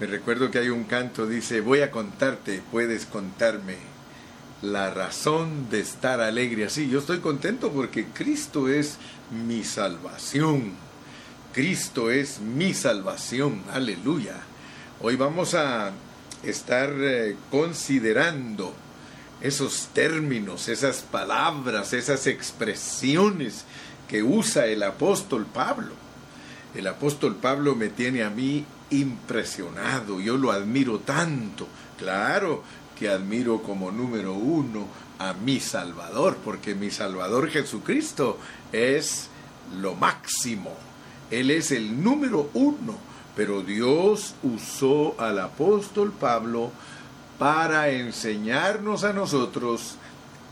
[0.00, 3.76] Me recuerdo que hay un canto, dice, voy a contarte, puedes contarme
[4.60, 6.88] la razón de estar alegre así.
[6.88, 8.98] Yo estoy contento porque Cristo es
[9.30, 10.72] mi salvación.
[11.52, 13.62] Cristo es mi salvación.
[13.72, 14.34] Aleluya.
[15.00, 15.92] Hoy vamos a
[16.42, 18.74] estar eh, considerando
[19.40, 23.64] esos términos, esas palabras, esas expresiones
[24.08, 25.92] que usa el apóstol Pablo.
[26.74, 31.66] El apóstol Pablo me tiene a mí impresionado, yo lo admiro tanto.
[31.98, 32.62] Claro
[32.98, 34.86] que admiro como número uno
[35.18, 38.38] a mi Salvador, porque mi Salvador Jesucristo
[38.72, 39.28] es
[39.80, 40.72] lo máximo.
[41.30, 42.96] Él es el número uno,
[43.34, 46.70] pero Dios usó al apóstol Pablo
[47.38, 49.96] para enseñarnos a nosotros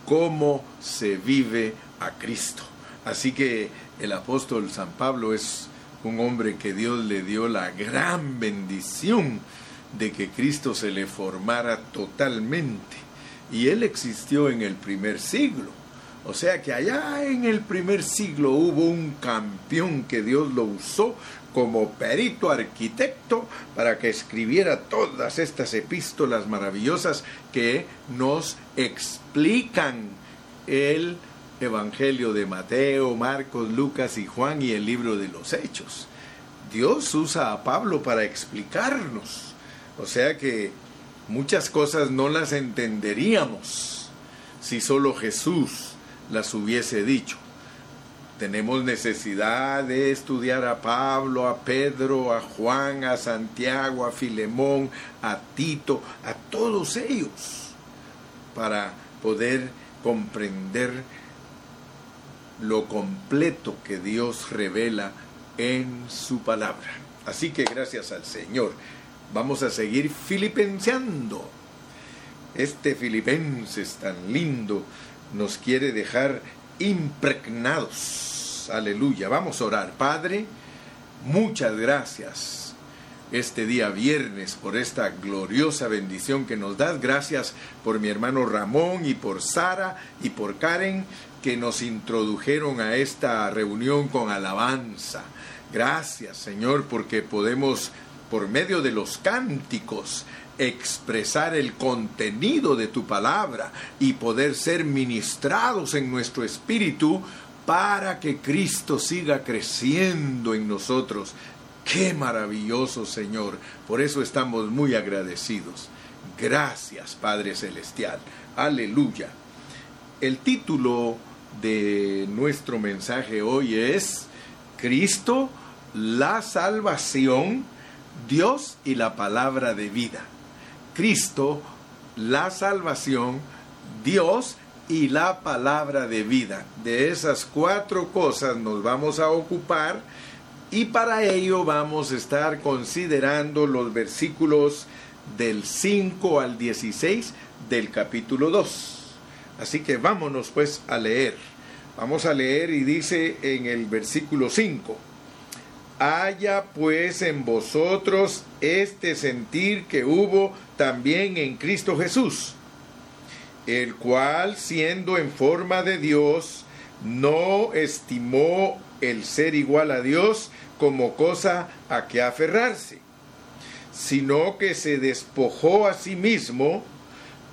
[0.06, 2.62] cómo se vive a Cristo.
[3.04, 3.70] Así que
[4.00, 5.68] el apóstol San Pablo es
[6.04, 9.40] un hombre que Dios le dio la gran bendición
[9.98, 12.96] de que Cristo se le formara totalmente.
[13.52, 15.70] Y él existió en el primer siglo.
[16.24, 21.16] O sea que allá en el primer siglo hubo un campeón que Dios lo usó
[21.52, 30.10] como perito arquitecto para que escribiera todas estas epístolas maravillosas que nos explican
[30.66, 31.16] el
[31.62, 36.08] Evangelio de Mateo, Marcos, Lucas y Juan y el libro de los Hechos.
[36.72, 39.54] Dios usa a Pablo para explicarnos.
[39.98, 40.72] O sea que
[41.28, 44.10] muchas cosas no las entenderíamos
[44.60, 45.92] si solo Jesús
[46.30, 47.36] las hubiese dicho.
[48.38, 54.90] Tenemos necesidad de estudiar a Pablo, a Pedro, a Juan, a Santiago, a Filemón,
[55.20, 57.70] a Tito, a todos ellos,
[58.54, 59.70] para poder
[60.02, 61.04] comprender
[62.62, 65.12] lo completo que Dios revela
[65.58, 66.90] en su palabra.
[67.26, 68.72] Así que gracias al Señor.
[69.34, 71.48] Vamos a seguir filipenseando.
[72.54, 74.84] Este filipenses tan lindo
[75.34, 76.42] nos quiere dejar
[76.78, 78.68] impregnados.
[78.72, 79.28] Aleluya.
[79.28, 79.92] Vamos a orar.
[79.92, 80.46] Padre,
[81.24, 82.62] muchas gracias
[83.32, 87.00] este día viernes por esta gloriosa bendición que nos das.
[87.00, 91.06] Gracias por mi hermano Ramón y por Sara y por Karen
[91.42, 95.24] que nos introdujeron a esta reunión con alabanza.
[95.72, 97.90] Gracias, Señor, porque podemos,
[98.30, 100.24] por medio de los cánticos,
[100.58, 107.22] expresar el contenido de tu palabra y poder ser ministrados en nuestro espíritu
[107.66, 111.34] para que Cristo siga creciendo en nosotros.
[111.84, 113.58] Qué maravilloso, Señor.
[113.88, 115.88] Por eso estamos muy agradecidos.
[116.38, 118.20] Gracias, Padre Celestial.
[118.56, 119.30] Aleluya.
[120.20, 121.16] El título
[121.60, 124.26] de nuestro mensaje hoy es
[124.76, 125.50] Cristo,
[125.94, 127.64] la salvación,
[128.28, 130.20] Dios y la palabra de vida.
[130.94, 131.62] Cristo,
[132.16, 133.40] la salvación,
[134.04, 134.56] Dios
[134.88, 136.64] y la palabra de vida.
[136.82, 140.00] De esas cuatro cosas nos vamos a ocupar
[140.70, 144.86] y para ello vamos a estar considerando los versículos
[145.36, 147.34] del 5 al 16
[147.68, 149.01] del capítulo 2.
[149.62, 151.36] Así que vámonos pues a leer.
[151.96, 154.98] Vamos a leer y dice en el versículo 5,
[156.00, 162.54] haya pues en vosotros este sentir que hubo también en Cristo Jesús,
[163.68, 166.64] el cual siendo en forma de Dios,
[167.04, 172.98] no estimó el ser igual a Dios como cosa a que aferrarse,
[173.92, 176.82] sino que se despojó a sí mismo,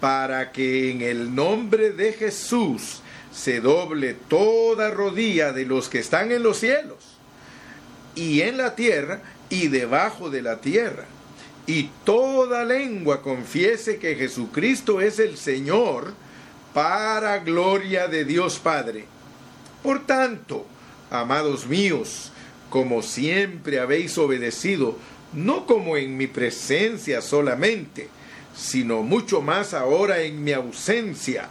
[0.00, 3.00] para que en el nombre de Jesús
[3.32, 7.18] se doble toda rodilla de los que están en los cielos
[8.14, 11.06] y en la tierra y debajo de la tierra,
[11.66, 16.14] y toda lengua confiese que Jesucristo es el Señor,
[16.74, 19.04] para gloria de Dios Padre.
[19.82, 20.66] Por tanto,
[21.10, 22.32] amados míos,
[22.70, 24.96] como siempre habéis obedecido,
[25.32, 28.08] no como en mi presencia solamente,
[28.58, 31.48] sino mucho más ahora en mi ausencia.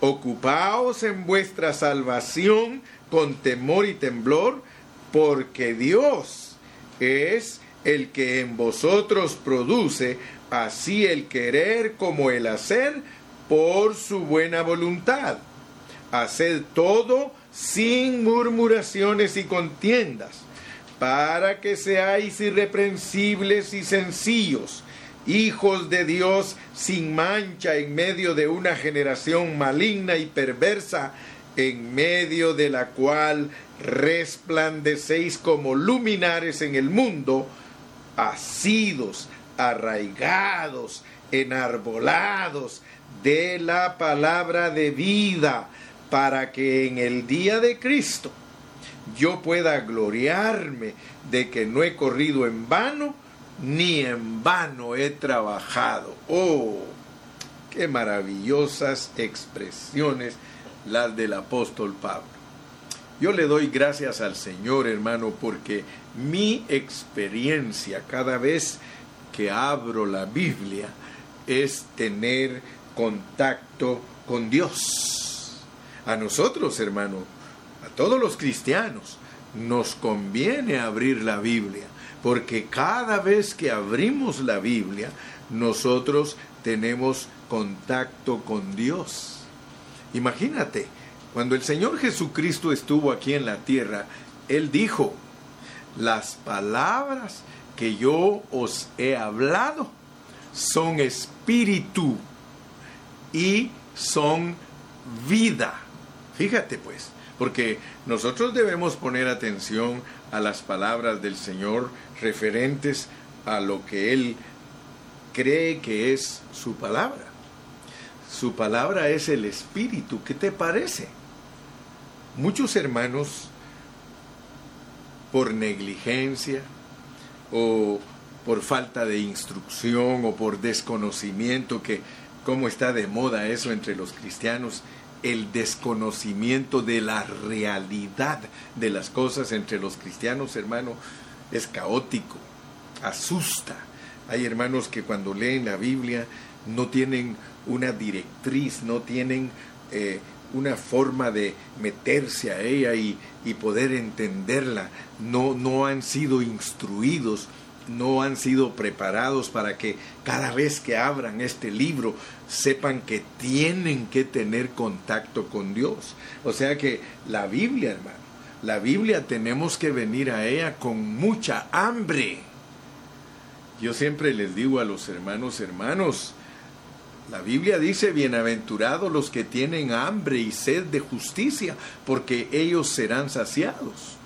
[0.00, 4.62] Ocupaos en vuestra salvación con temor y temblor,
[5.12, 6.56] porque Dios
[7.00, 10.18] es el que en vosotros produce
[10.50, 13.02] así el querer como el hacer
[13.48, 15.38] por su buena voluntad.
[16.12, 20.40] Haced todo sin murmuraciones y contiendas,
[20.98, 24.83] para que seáis irreprensibles y sencillos,
[25.26, 31.12] hijos de Dios sin mancha en medio de una generación maligna y perversa,
[31.56, 33.50] en medio de la cual
[33.80, 37.48] resplandecéis como luminares en el mundo,
[38.16, 42.82] asidos, arraigados, enarbolados
[43.22, 45.68] de la palabra de vida,
[46.10, 48.30] para que en el día de Cristo
[49.16, 50.94] yo pueda gloriarme
[51.30, 53.14] de que no he corrido en vano,
[53.62, 56.14] ni en vano he trabajado.
[56.28, 56.82] Oh,
[57.70, 60.36] qué maravillosas expresiones
[60.86, 62.28] las del apóstol Pablo.
[63.20, 65.84] Yo le doy gracias al Señor, hermano, porque
[66.16, 68.78] mi experiencia cada vez
[69.32, 70.88] que abro la Biblia
[71.46, 72.62] es tener
[72.94, 75.60] contacto con Dios.
[76.06, 77.18] A nosotros, hermano,
[77.84, 79.18] a todos los cristianos,
[79.54, 81.86] nos conviene abrir la Biblia,
[82.24, 85.10] porque cada vez que abrimos la Biblia,
[85.50, 89.40] nosotros tenemos contacto con Dios.
[90.14, 90.86] Imagínate,
[91.34, 94.06] cuando el Señor Jesucristo estuvo aquí en la tierra,
[94.48, 95.12] Él dijo,
[95.98, 97.42] las palabras
[97.76, 99.90] que yo os he hablado
[100.54, 102.16] son espíritu
[103.34, 104.56] y son
[105.28, 105.74] vida.
[106.38, 110.00] Fíjate pues, porque nosotros debemos poner atención
[110.32, 113.08] a las palabras del Señor referentes
[113.46, 114.36] a lo que Él
[115.32, 117.24] cree que es su palabra.
[118.30, 120.22] Su palabra es el espíritu.
[120.24, 121.08] ¿Qué te parece?
[122.36, 123.48] Muchos hermanos,
[125.30, 126.62] por negligencia
[127.52, 128.00] o
[128.44, 132.00] por falta de instrucción o por desconocimiento, que
[132.44, 134.82] cómo está de moda eso entre los cristianos,
[135.22, 138.40] el desconocimiento de la realidad
[138.76, 140.94] de las cosas entre los cristianos, hermano,
[141.58, 142.36] es caótico,
[143.02, 143.76] asusta.
[144.28, 146.26] Hay hermanos que cuando leen la Biblia
[146.66, 147.36] no tienen
[147.66, 149.50] una directriz, no tienen
[149.92, 150.20] eh,
[150.52, 153.18] una forma de meterse a ella y,
[153.60, 154.88] poder entenderla.
[155.20, 157.48] No, no han sido instruidos,
[157.88, 162.14] no han sido preparados para que cada vez que abran este libro
[162.48, 166.14] sepan que tienen que tener contacto con Dios.
[166.42, 168.23] O sea que la Biblia, hermano,
[168.64, 172.38] la Biblia tenemos que venir a ella con mucha hambre.
[173.80, 176.32] Yo siempre les digo a los hermanos, hermanos,
[177.30, 181.76] la Biblia dice, bienaventurados los que tienen hambre y sed de justicia,
[182.06, 184.16] porque ellos serán saciados.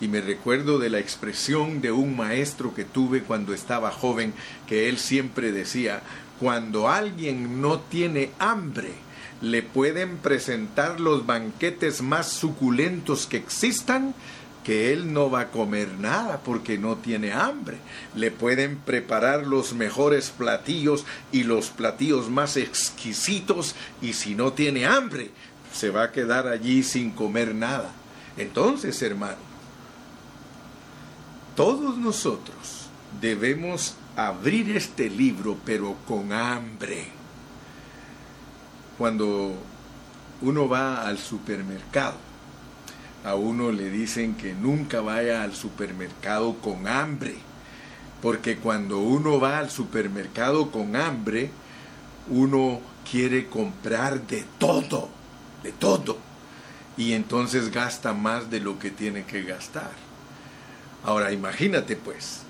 [0.00, 4.34] Y me recuerdo de la expresión de un maestro que tuve cuando estaba joven,
[4.66, 6.02] que él siempre decía,
[6.40, 8.94] cuando alguien no tiene hambre,
[9.40, 14.14] le pueden presentar los banquetes más suculentos que existan,
[14.64, 17.78] que él no va a comer nada porque no tiene hambre.
[18.14, 24.84] Le pueden preparar los mejores platillos y los platillos más exquisitos y si no tiene
[24.84, 25.30] hambre,
[25.72, 27.90] se va a quedar allí sin comer nada.
[28.36, 29.38] Entonces, hermano,
[31.56, 32.88] todos nosotros
[33.20, 37.19] debemos abrir este libro pero con hambre.
[39.00, 39.54] Cuando
[40.42, 42.18] uno va al supermercado,
[43.24, 47.36] a uno le dicen que nunca vaya al supermercado con hambre,
[48.20, 51.50] porque cuando uno va al supermercado con hambre,
[52.28, 55.08] uno quiere comprar de todo,
[55.62, 56.18] de todo,
[56.98, 59.92] y entonces gasta más de lo que tiene que gastar.
[61.04, 62.42] Ahora imagínate pues,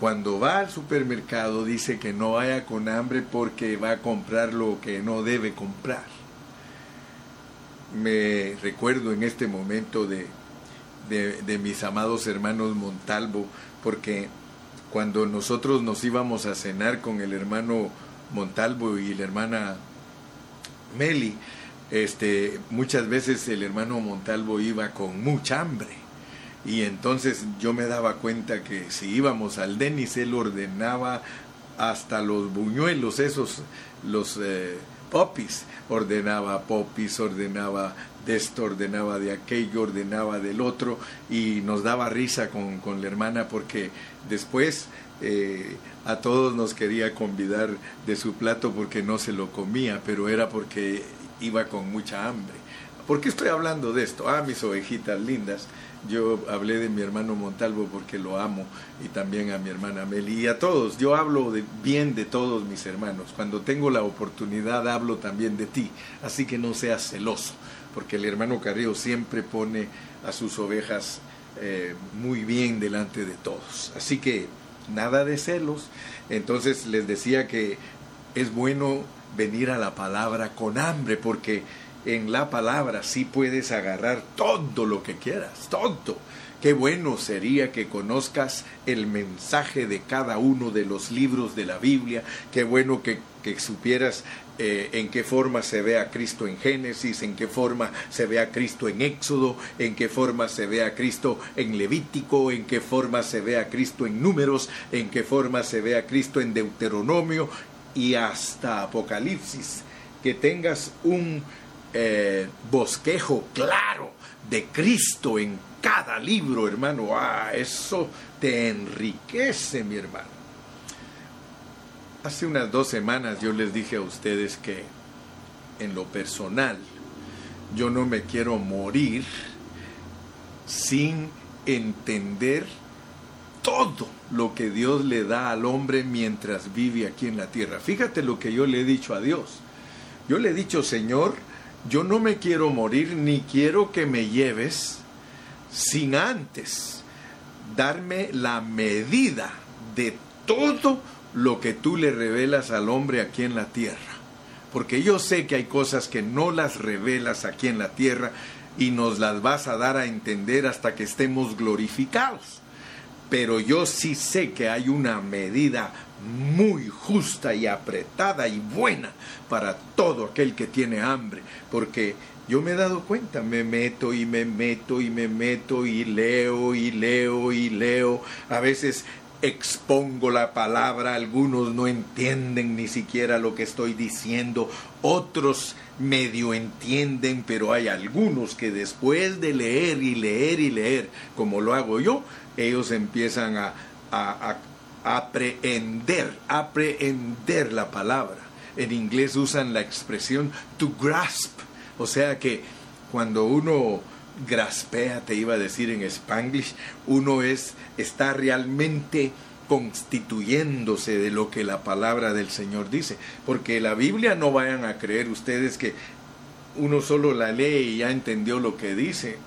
[0.00, 4.80] cuando va al supermercado dice que no vaya con hambre porque va a comprar lo
[4.80, 6.04] que no debe comprar
[7.94, 10.26] me recuerdo en este momento de,
[11.08, 13.46] de, mis amados hermanos Montalvo,
[13.82, 14.28] porque
[14.90, 17.90] cuando nosotros nos íbamos a cenar con el hermano
[18.32, 19.76] Montalvo y la hermana
[20.98, 21.36] Meli,
[21.90, 26.03] este, muchas veces el hermano Montalvo iba con mucha hambre.
[26.64, 31.22] Y entonces yo me daba cuenta que si íbamos al Denis, él ordenaba
[31.76, 33.62] hasta los buñuelos, esos,
[34.06, 34.78] los eh,
[35.10, 37.94] popis, ordenaba popis, ordenaba
[38.24, 43.48] de esto, ordenaba de aquello, ordenaba del otro, y nos daba risa con, la hermana
[43.48, 43.90] porque
[44.28, 44.86] después
[45.20, 47.70] eh, a todos nos quería convidar
[48.06, 51.02] de su plato porque no se lo comía, pero era porque
[51.40, 52.54] iba con mucha hambre.
[53.06, 54.28] ¿Por qué estoy hablando de esto?
[54.28, 55.66] Ah, mis ovejitas lindas.
[56.08, 58.66] Yo hablé de mi hermano Montalvo porque lo amo
[59.04, 60.98] y también a mi hermana Meli y a todos.
[60.98, 63.32] Yo hablo de, bien de todos mis hermanos.
[63.34, 65.90] Cuando tengo la oportunidad hablo también de ti.
[66.22, 67.54] Así que no seas celoso,
[67.94, 69.88] porque el hermano Carrillo siempre pone
[70.26, 71.20] a sus ovejas
[71.60, 73.92] eh, muy bien delante de todos.
[73.96, 74.46] Así que
[74.92, 75.88] nada de celos.
[76.28, 77.78] Entonces les decía que
[78.34, 79.02] es bueno
[79.36, 81.62] venir a la palabra con hambre porque
[82.06, 86.18] en la palabra sí puedes agarrar todo lo que quieras, todo.
[86.64, 91.76] Qué bueno sería que conozcas el mensaje de cada uno de los libros de la
[91.76, 92.22] Biblia.
[92.52, 93.18] Qué bueno que,
[93.58, 94.24] supieras
[94.58, 98.40] eh, en qué forma se ve a Cristo en Génesis, en qué forma se ve
[98.40, 102.80] a Cristo en Éxodo, en qué forma se ve a Cristo en Levítico, en qué
[102.80, 106.54] forma se ve a Cristo en Números, en qué forma se ve a Cristo en
[106.54, 107.50] Deuteronomio
[107.94, 109.82] y hasta Apocalipsis.
[110.22, 111.42] Que tengas un
[111.94, 114.10] eh, bosquejo claro
[114.50, 117.16] de Cristo en cada libro, hermano.
[117.16, 118.08] Ah, eso
[118.40, 120.28] te enriquece, mi hermano.
[122.24, 124.82] Hace unas dos semanas yo les dije a ustedes que
[125.78, 126.78] en lo personal
[127.76, 129.24] yo no me quiero morir
[130.66, 131.28] sin
[131.66, 132.64] entender
[133.62, 137.78] todo lo que Dios le da al hombre mientras vive aquí en la tierra.
[137.80, 139.60] Fíjate lo que yo le he dicho a Dios.
[140.28, 141.34] Yo le he dicho, Señor,
[141.88, 144.98] yo no me quiero morir ni quiero que me lleves
[145.70, 147.02] sin antes
[147.76, 149.50] darme la medida
[149.94, 151.00] de todo
[151.34, 153.98] lo que tú le revelas al hombre aquí en la tierra.
[154.72, 158.32] Porque yo sé que hay cosas que no las revelas aquí en la tierra
[158.78, 162.60] y nos las vas a dar a entender hasta que estemos glorificados.
[163.30, 169.12] Pero yo sí sé que hay una medida muy justa y apretada y buena
[169.48, 172.14] para todo aquel que tiene hambre, porque
[172.48, 176.74] yo me he dado cuenta, me meto y me meto y me meto y leo
[176.74, 179.04] y leo y leo, a veces
[179.42, 184.70] expongo la palabra, algunos no entienden ni siquiera lo que estoy diciendo,
[185.02, 191.60] otros medio entienden, pero hay algunos que después de leer y leer y leer, como
[191.60, 192.22] lo hago yo,
[192.56, 193.74] ellos empiezan a,
[194.10, 194.56] a,
[195.04, 198.38] aprehender, aprehender la palabra.
[198.76, 201.60] En inglés usan la expresión to grasp,
[201.98, 202.62] o sea que
[203.12, 204.00] cuando uno
[204.48, 206.74] graspea, te iba a decir en spanglish,
[207.06, 209.30] uno es, está realmente
[209.68, 213.16] constituyéndose de lo que la palabra del Señor dice.
[213.46, 215.94] Porque la Biblia no vayan a creer ustedes que
[216.76, 219.38] uno solo la lee y ya entendió lo que dice.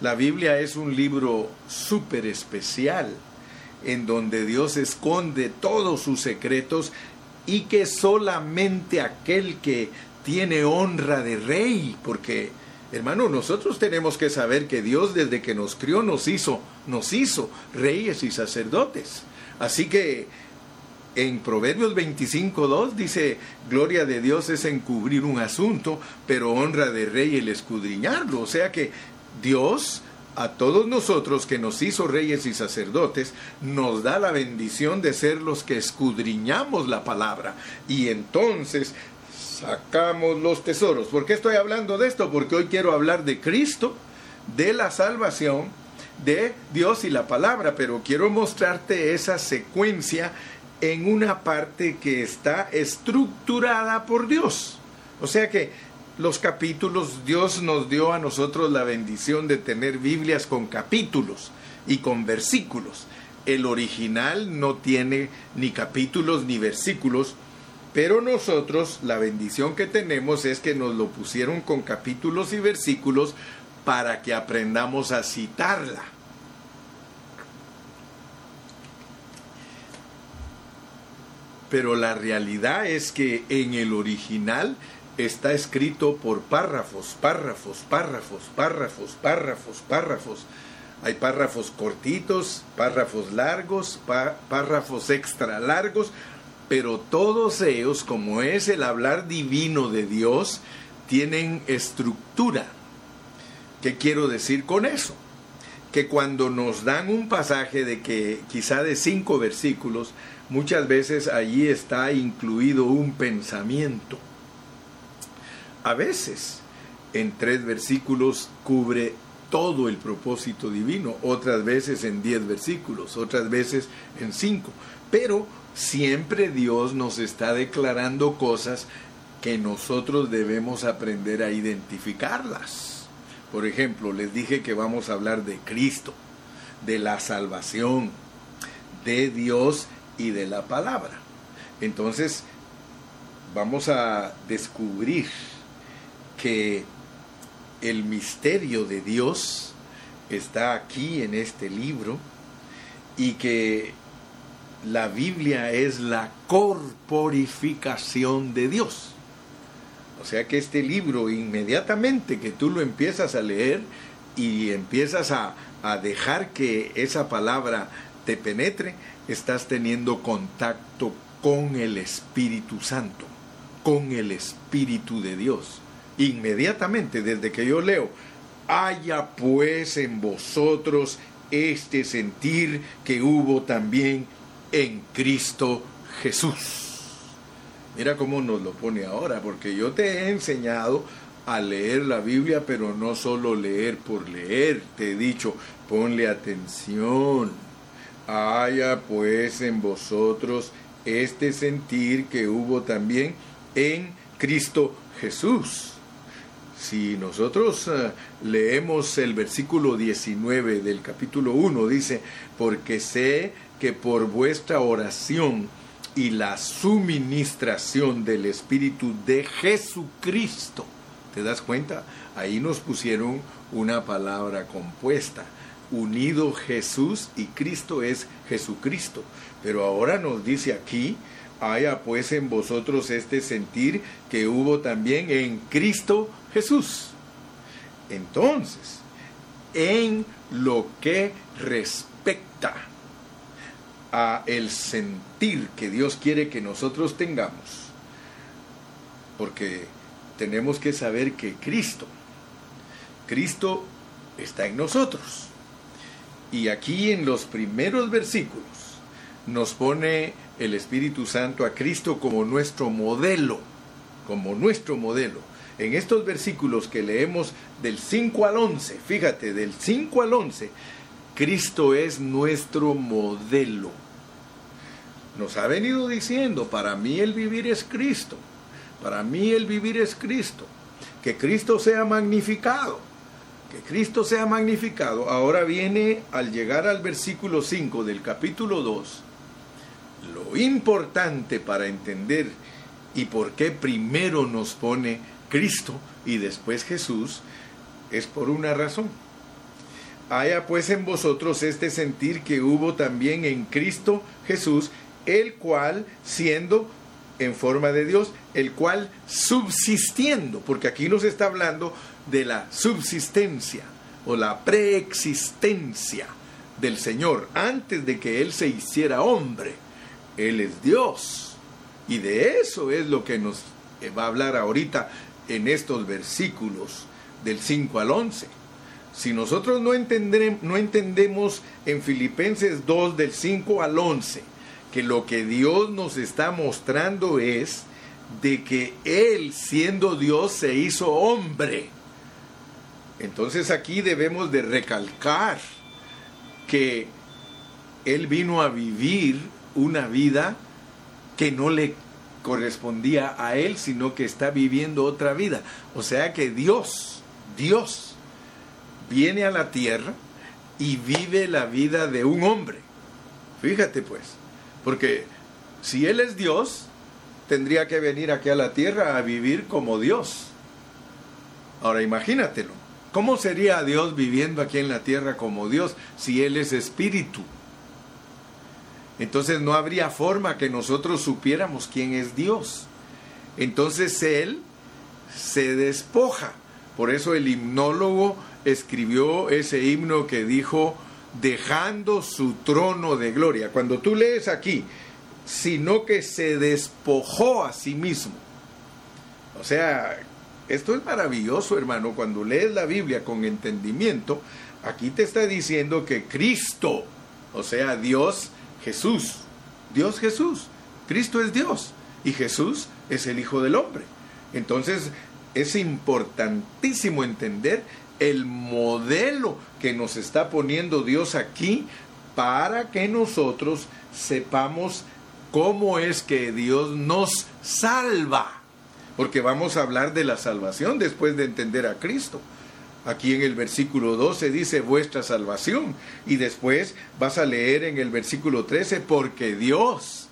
[0.00, 3.10] La Biblia es un libro súper especial
[3.86, 6.92] en donde Dios esconde todos sus secretos
[7.46, 9.90] y que solamente aquel que
[10.24, 12.50] tiene honra de rey, porque
[12.92, 17.50] hermano, nosotros tenemos que saber que Dios desde que nos crió nos hizo, nos hizo
[17.74, 19.22] reyes y sacerdotes.
[19.58, 20.28] Así que
[21.16, 23.38] en Proverbios 25.2 dice,
[23.68, 28.40] gloria de Dios es encubrir un asunto, pero honra de rey el escudriñarlo.
[28.40, 28.90] O sea que
[29.42, 30.02] Dios
[30.36, 35.40] a todos nosotros que nos hizo reyes y sacerdotes, nos da la bendición de ser
[35.40, 37.54] los que escudriñamos la palabra.
[37.88, 38.94] Y entonces
[39.32, 41.08] sacamos los tesoros.
[41.08, 42.30] ¿Por qué estoy hablando de esto?
[42.30, 43.94] Porque hoy quiero hablar de Cristo,
[44.56, 45.68] de la salvación,
[46.24, 50.32] de Dios y la palabra, pero quiero mostrarte esa secuencia
[50.80, 54.78] en una parte que está estructurada por Dios.
[55.20, 55.70] O sea que
[56.16, 61.50] los capítulos, Dios nos dio a nosotros la bendición de tener Biblias con capítulos
[61.86, 63.06] y con versículos.
[63.46, 67.34] El original no tiene ni capítulos ni versículos,
[67.92, 73.34] pero nosotros la bendición que tenemos es que nos lo pusieron con capítulos y versículos
[73.84, 76.04] para que aprendamos a citarla.
[81.70, 84.76] Pero la realidad es que en el original
[85.16, 90.46] está escrito por párrafos, párrafos, párrafos, párrafos, párrafos, párrafos.
[91.02, 94.00] Hay párrafos cortitos, párrafos largos,
[94.48, 96.10] párrafos extra largos,
[96.68, 100.60] pero todos ellos, como es el hablar divino de Dios,
[101.06, 102.66] tienen estructura.
[103.82, 105.14] ¿Qué quiero decir con eso?
[105.92, 110.12] Que cuando nos dan un pasaje de que quizá de cinco versículos,
[110.48, 114.18] muchas veces allí está incluido un pensamiento
[115.84, 116.60] a veces
[117.12, 119.14] en tres versículos cubre
[119.50, 123.88] todo el propósito divino, otras veces en diez versículos, otras veces
[124.20, 124.72] en cinco.
[125.10, 128.86] Pero siempre Dios nos está declarando cosas
[129.40, 133.06] que nosotros debemos aprender a identificarlas.
[133.52, 136.12] Por ejemplo, les dije que vamos a hablar de Cristo,
[136.84, 138.10] de la salvación,
[139.04, 139.86] de Dios
[140.18, 141.20] y de la palabra.
[141.80, 142.42] Entonces,
[143.54, 145.26] vamos a descubrir
[146.44, 146.84] que
[147.80, 149.72] el misterio de Dios
[150.28, 152.18] está aquí en este libro
[153.16, 153.92] y que
[154.86, 159.12] la Biblia es la corporificación de Dios.
[160.20, 163.80] O sea que este libro, inmediatamente que tú lo empiezas a leer
[164.36, 165.54] y empiezas a,
[166.02, 167.88] dejar que esa palabra
[168.26, 168.96] te penetre,
[169.28, 173.24] estás teniendo contacto con el Espíritu Santo,
[173.82, 175.80] con el Espíritu de Dios.
[176.18, 178.10] Inmediatamente, desde que yo leo,
[178.68, 181.18] haya pues en vosotros
[181.50, 184.26] este sentir que hubo también
[184.72, 185.82] en Cristo
[186.22, 186.84] Jesús.
[187.96, 191.04] Mira cómo nos lo pone ahora, porque yo te he enseñado
[191.46, 195.54] a leer la Biblia, pero no solo leer por leer, te he dicho,
[195.88, 197.52] ponle atención.
[198.26, 200.72] Haya pues en vosotros
[201.04, 203.34] este sentir que hubo también
[203.74, 205.93] en Cristo Jesús.
[206.78, 208.10] Si nosotros eh,
[208.42, 212.20] leemos el versículo 19 del capítulo 1, dice,
[212.58, 215.68] porque sé que por vuestra oración,
[216.16, 220.86] y la suministración del Espíritu de Jesucristo.
[221.34, 222.04] ¿Te das cuenta?
[222.36, 223.40] Ahí nos pusieron
[223.72, 225.44] una palabra compuesta.
[225.90, 229.22] Unido Jesús y Cristo es Jesucristo.
[229.62, 231.16] Pero ahora nos dice aquí,
[231.60, 234.00] haya pues en vosotros este sentir
[234.30, 237.08] que hubo también en Cristo Jesús.
[238.08, 239.00] Entonces,
[239.74, 242.74] en lo que respecta
[244.12, 247.88] a el sentir que Dios quiere que nosotros tengamos.
[249.36, 249.86] Porque
[250.38, 252.06] tenemos que saber que Cristo,
[253.26, 253.82] Cristo
[254.38, 255.48] está en nosotros.
[256.52, 258.64] Y aquí en los primeros versículos
[259.48, 263.58] nos pone el Espíritu Santo a Cristo como nuestro modelo,
[264.28, 265.40] como nuestro modelo.
[265.78, 270.70] En estos versículos que leemos del 5 al 11, fíjate, del 5 al 11,
[271.34, 273.90] Cristo es nuestro modelo
[275.38, 278.36] nos ha venido diciendo, para mí el vivir es Cristo,
[279.02, 280.64] para mí el vivir es Cristo,
[281.22, 283.00] que Cristo sea magnificado,
[283.70, 285.28] que Cristo sea magnificado.
[285.28, 289.22] Ahora viene al llegar al versículo 5 del capítulo 2,
[290.32, 292.50] lo importante para entender
[293.14, 295.18] y por qué primero nos pone
[295.54, 295.94] Cristo
[296.26, 297.40] y después Jesús,
[298.10, 299.08] es por una razón.
[300.28, 304.90] Haya pues en vosotros este sentir que hubo también en Cristo Jesús,
[305.26, 306.90] el cual siendo
[307.38, 311.94] en forma de Dios, el cual subsistiendo, porque aquí nos está hablando
[312.32, 313.84] de la subsistencia
[314.26, 316.26] o la preexistencia
[316.80, 319.74] del Señor antes de que Él se hiciera hombre.
[320.36, 321.54] Él es Dios.
[322.08, 323.62] Y de eso es lo que nos
[324.18, 325.10] va a hablar ahorita
[325.48, 327.06] en estos versículos
[327.44, 328.46] del 5 al 11.
[329.14, 329.92] Si nosotros no,
[330.62, 334.42] no entendemos en Filipenses 2 del 5 al 11,
[334.92, 337.84] que lo que Dios nos está mostrando es
[338.42, 341.88] de que Él, siendo Dios, se hizo hombre.
[343.20, 345.60] Entonces aquí debemos de recalcar
[346.66, 347.06] que
[348.04, 349.40] Él vino a vivir
[349.74, 350.56] una vida
[351.36, 351.94] que no le
[352.44, 355.62] correspondía a Él, sino que está viviendo otra vida.
[355.94, 357.22] O sea que Dios,
[357.56, 358.14] Dios,
[359.10, 360.12] viene a la tierra
[360.78, 362.78] y vive la vida de un hombre.
[363.62, 364.20] Fíjate pues.
[364.84, 365.24] Porque
[365.80, 366.86] si Él es Dios,
[367.48, 370.48] tendría que venir aquí a la tierra a vivir como Dios.
[371.82, 372.72] Ahora imagínatelo.
[373.10, 377.40] ¿Cómo sería Dios viviendo aquí en la tierra como Dios si Él es espíritu?
[379.18, 382.86] Entonces no habría forma que nosotros supiéramos quién es Dios.
[383.56, 384.60] Entonces Él
[385.34, 386.52] se despoja.
[386.96, 390.96] Por eso el himnólogo escribió ese himno que dijo,
[391.40, 393.70] dejando su trono de gloria.
[393.70, 394.84] Cuando tú lees aquí,
[395.44, 398.32] sino que se despojó a sí mismo.
[399.60, 400.18] O sea,
[400.68, 402.12] esto es maravilloso, hermano.
[402.12, 404.40] Cuando lees la Biblia con entendimiento,
[404.84, 407.04] aquí te está diciendo que Cristo,
[407.52, 408.50] o sea, Dios
[408.84, 409.36] Jesús,
[409.94, 410.66] Dios Jesús,
[411.08, 411.92] Cristo es Dios
[412.22, 414.04] y Jesús es el Hijo del Hombre.
[414.52, 415.10] Entonces,
[415.54, 417.82] es importantísimo entender
[418.20, 421.86] el modelo que nos está poniendo Dios aquí
[422.34, 425.04] para que nosotros sepamos
[425.50, 428.60] cómo es que Dios nos salva.
[429.16, 432.40] Porque vamos a hablar de la salvación después de entender a Cristo.
[433.04, 435.94] Aquí en el versículo 12 dice vuestra salvación.
[436.26, 440.28] Y después vas a leer en el versículo 13 porque Dios.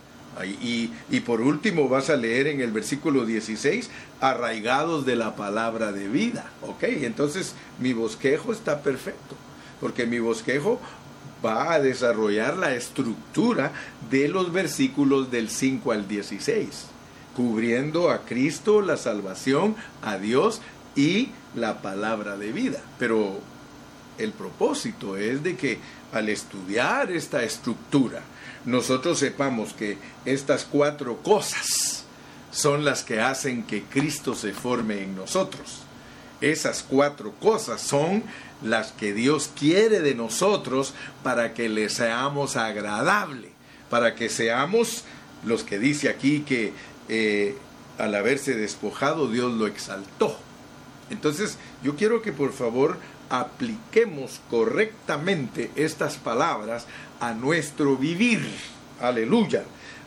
[0.62, 5.92] Y, y, por último vas a leer en el versículo 16 arraigados de la palabra
[5.92, 6.50] de vida.
[6.62, 9.36] Ok, entonces mi bosquejo está perfecto.
[9.78, 10.80] Porque mi bosquejo
[11.44, 13.72] va a desarrollar la estructura
[14.10, 16.86] de los versículos del 5 al 16,
[17.36, 20.60] cubriendo a Cristo, la salvación, a Dios
[20.96, 22.80] y la palabra de vida.
[22.98, 23.40] Pero
[24.18, 25.78] el propósito es de que
[26.12, 28.22] al estudiar esta estructura,
[28.64, 32.04] nosotros sepamos que estas cuatro cosas
[32.52, 35.82] son las que hacen que Cristo se forme en nosotros.
[36.40, 38.24] Esas cuatro cosas son
[38.62, 43.50] las que Dios quiere de nosotros para que le seamos agradable,
[43.88, 45.04] para que seamos
[45.44, 46.72] los que dice aquí que
[47.08, 47.56] eh,
[47.98, 50.36] al haberse despojado Dios lo exaltó.
[51.12, 52.96] Entonces yo quiero que por favor
[53.28, 56.86] apliquemos correctamente estas palabras
[57.20, 58.40] a nuestro vivir.
[59.00, 59.64] Aleluya.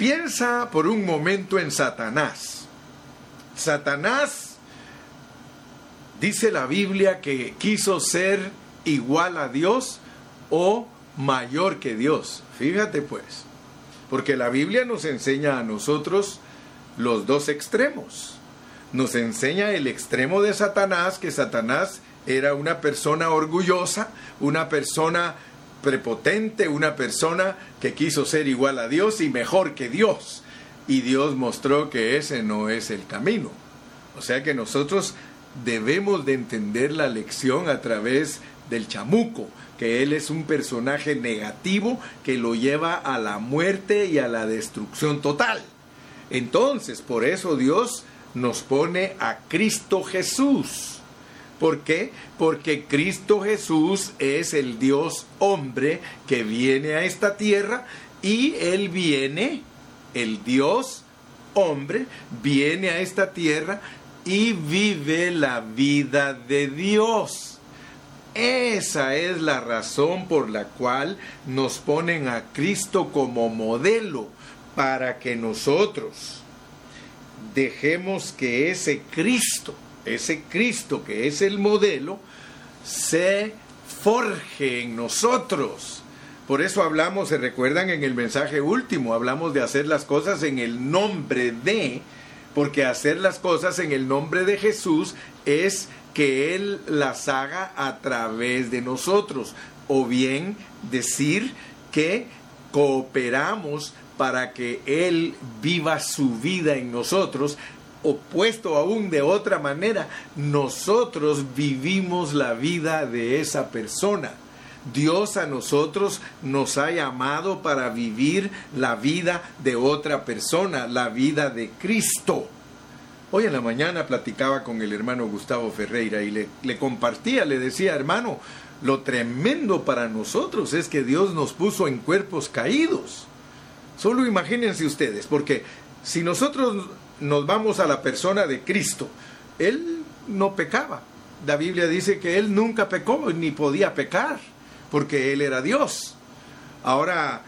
[0.00, 2.66] Piensa por un momento en Satanás.
[3.54, 4.50] Satanás
[6.20, 8.50] Dice la Biblia que quiso ser
[8.84, 10.00] igual a Dios
[10.50, 10.86] o
[11.16, 12.42] mayor que Dios.
[12.58, 13.44] Fíjate pues,
[14.10, 16.40] porque la Biblia nos enseña a nosotros
[16.98, 18.36] los dos extremos.
[18.92, 24.10] Nos enseña el extremo de Satanás, que Satanás era una persona orgullosa,
[24.40, 25.36] una persona
[25.82, 30.42] prepotente, una persona que quiso ser igual a Dios y mejor que Dios.
[30.88, 33.50] Y Dios mostró que ese no es el camino.
[34.18, 35.14] O sea que nosotros
[35.64, 42.00] debemos de entender la lección a través del chamuco, que él es un personaje negativo
[42.24, 45.62] que lo lleva a la muerte y a la destrucción total.
[46.30, 50.99] Entonces, por eso Dios nos pone a Cristo Jesús.
[51.60, 52.10] ¿Por qué?
[52.38, 57.86] Porque Cristo Jesús es el Dios hombre que viene a esta tierra
[58.22, 59.62] y Él viene,
[60.14, 61.04] el Dios
[61.54, 62.06] hombre,
[62.42, 63.80] viene a esta tierra
[64.24, 67.58] y vive la vida de Dios.
[68.34, 74.28] Esa es la razón por la cual nos ponen a Cristo como modelo
[74.74, 76.40] para que nosotros
[77.54, 82.18] dejemos que ese Cristo, ese Cristo que es el modelo,
[82.84, 83.52] se
[84.02, 86.02] forje en nosotros.
[86.46, 90.58] Por eso hablamos, se recuerdan en el mensaje último, hablamos de hacer las cosas en
[90.58, 92.02] el nombre de,
[92.54, 95.14] porque hacer las cosas en el nombre de Jesús
[95.46, 99.54] es que Él las haga a través de nosotros,
[99.86, 100.56] o bien
[100.90, 101.52] decir
[101.92, 102.26] que
[102.72, 107.58] cooperamos para que Él viva su vida en nosotros,
[108.02, 114.32] opuesto aún de otra manera, nosotros vivimos la vida de esa persona.
[114.92, 121.50] Dios a nosotros nos ha llamado para vivir la vida de otra persona, la vida
[121.50, 122.48] de Cristo.
[123.30, 127.58] Hoy en la mañana platicaba con el hermano Gustavo Ferreira y le, le compartía, le
[127.58, 128.40] decía, hermano,
[128.82, 133.26] lo tremendo para nosotros es que Dios nos puso en cuerpos caídos.
[133.98, 135.62] Solo imagínense ustedes, porque
[136.02, 136.86] si nosotros
[137.20, 139.08] nos vamos a la persona de Cristo,
[139.58, 141.02] Él no pecaba.
[141.46, 144.38] La Biblia dice que Él nunca pecó ni podía pecar
[144.90, 146.14] porque Él era Dios.
[146.82, 147.42] Ahora,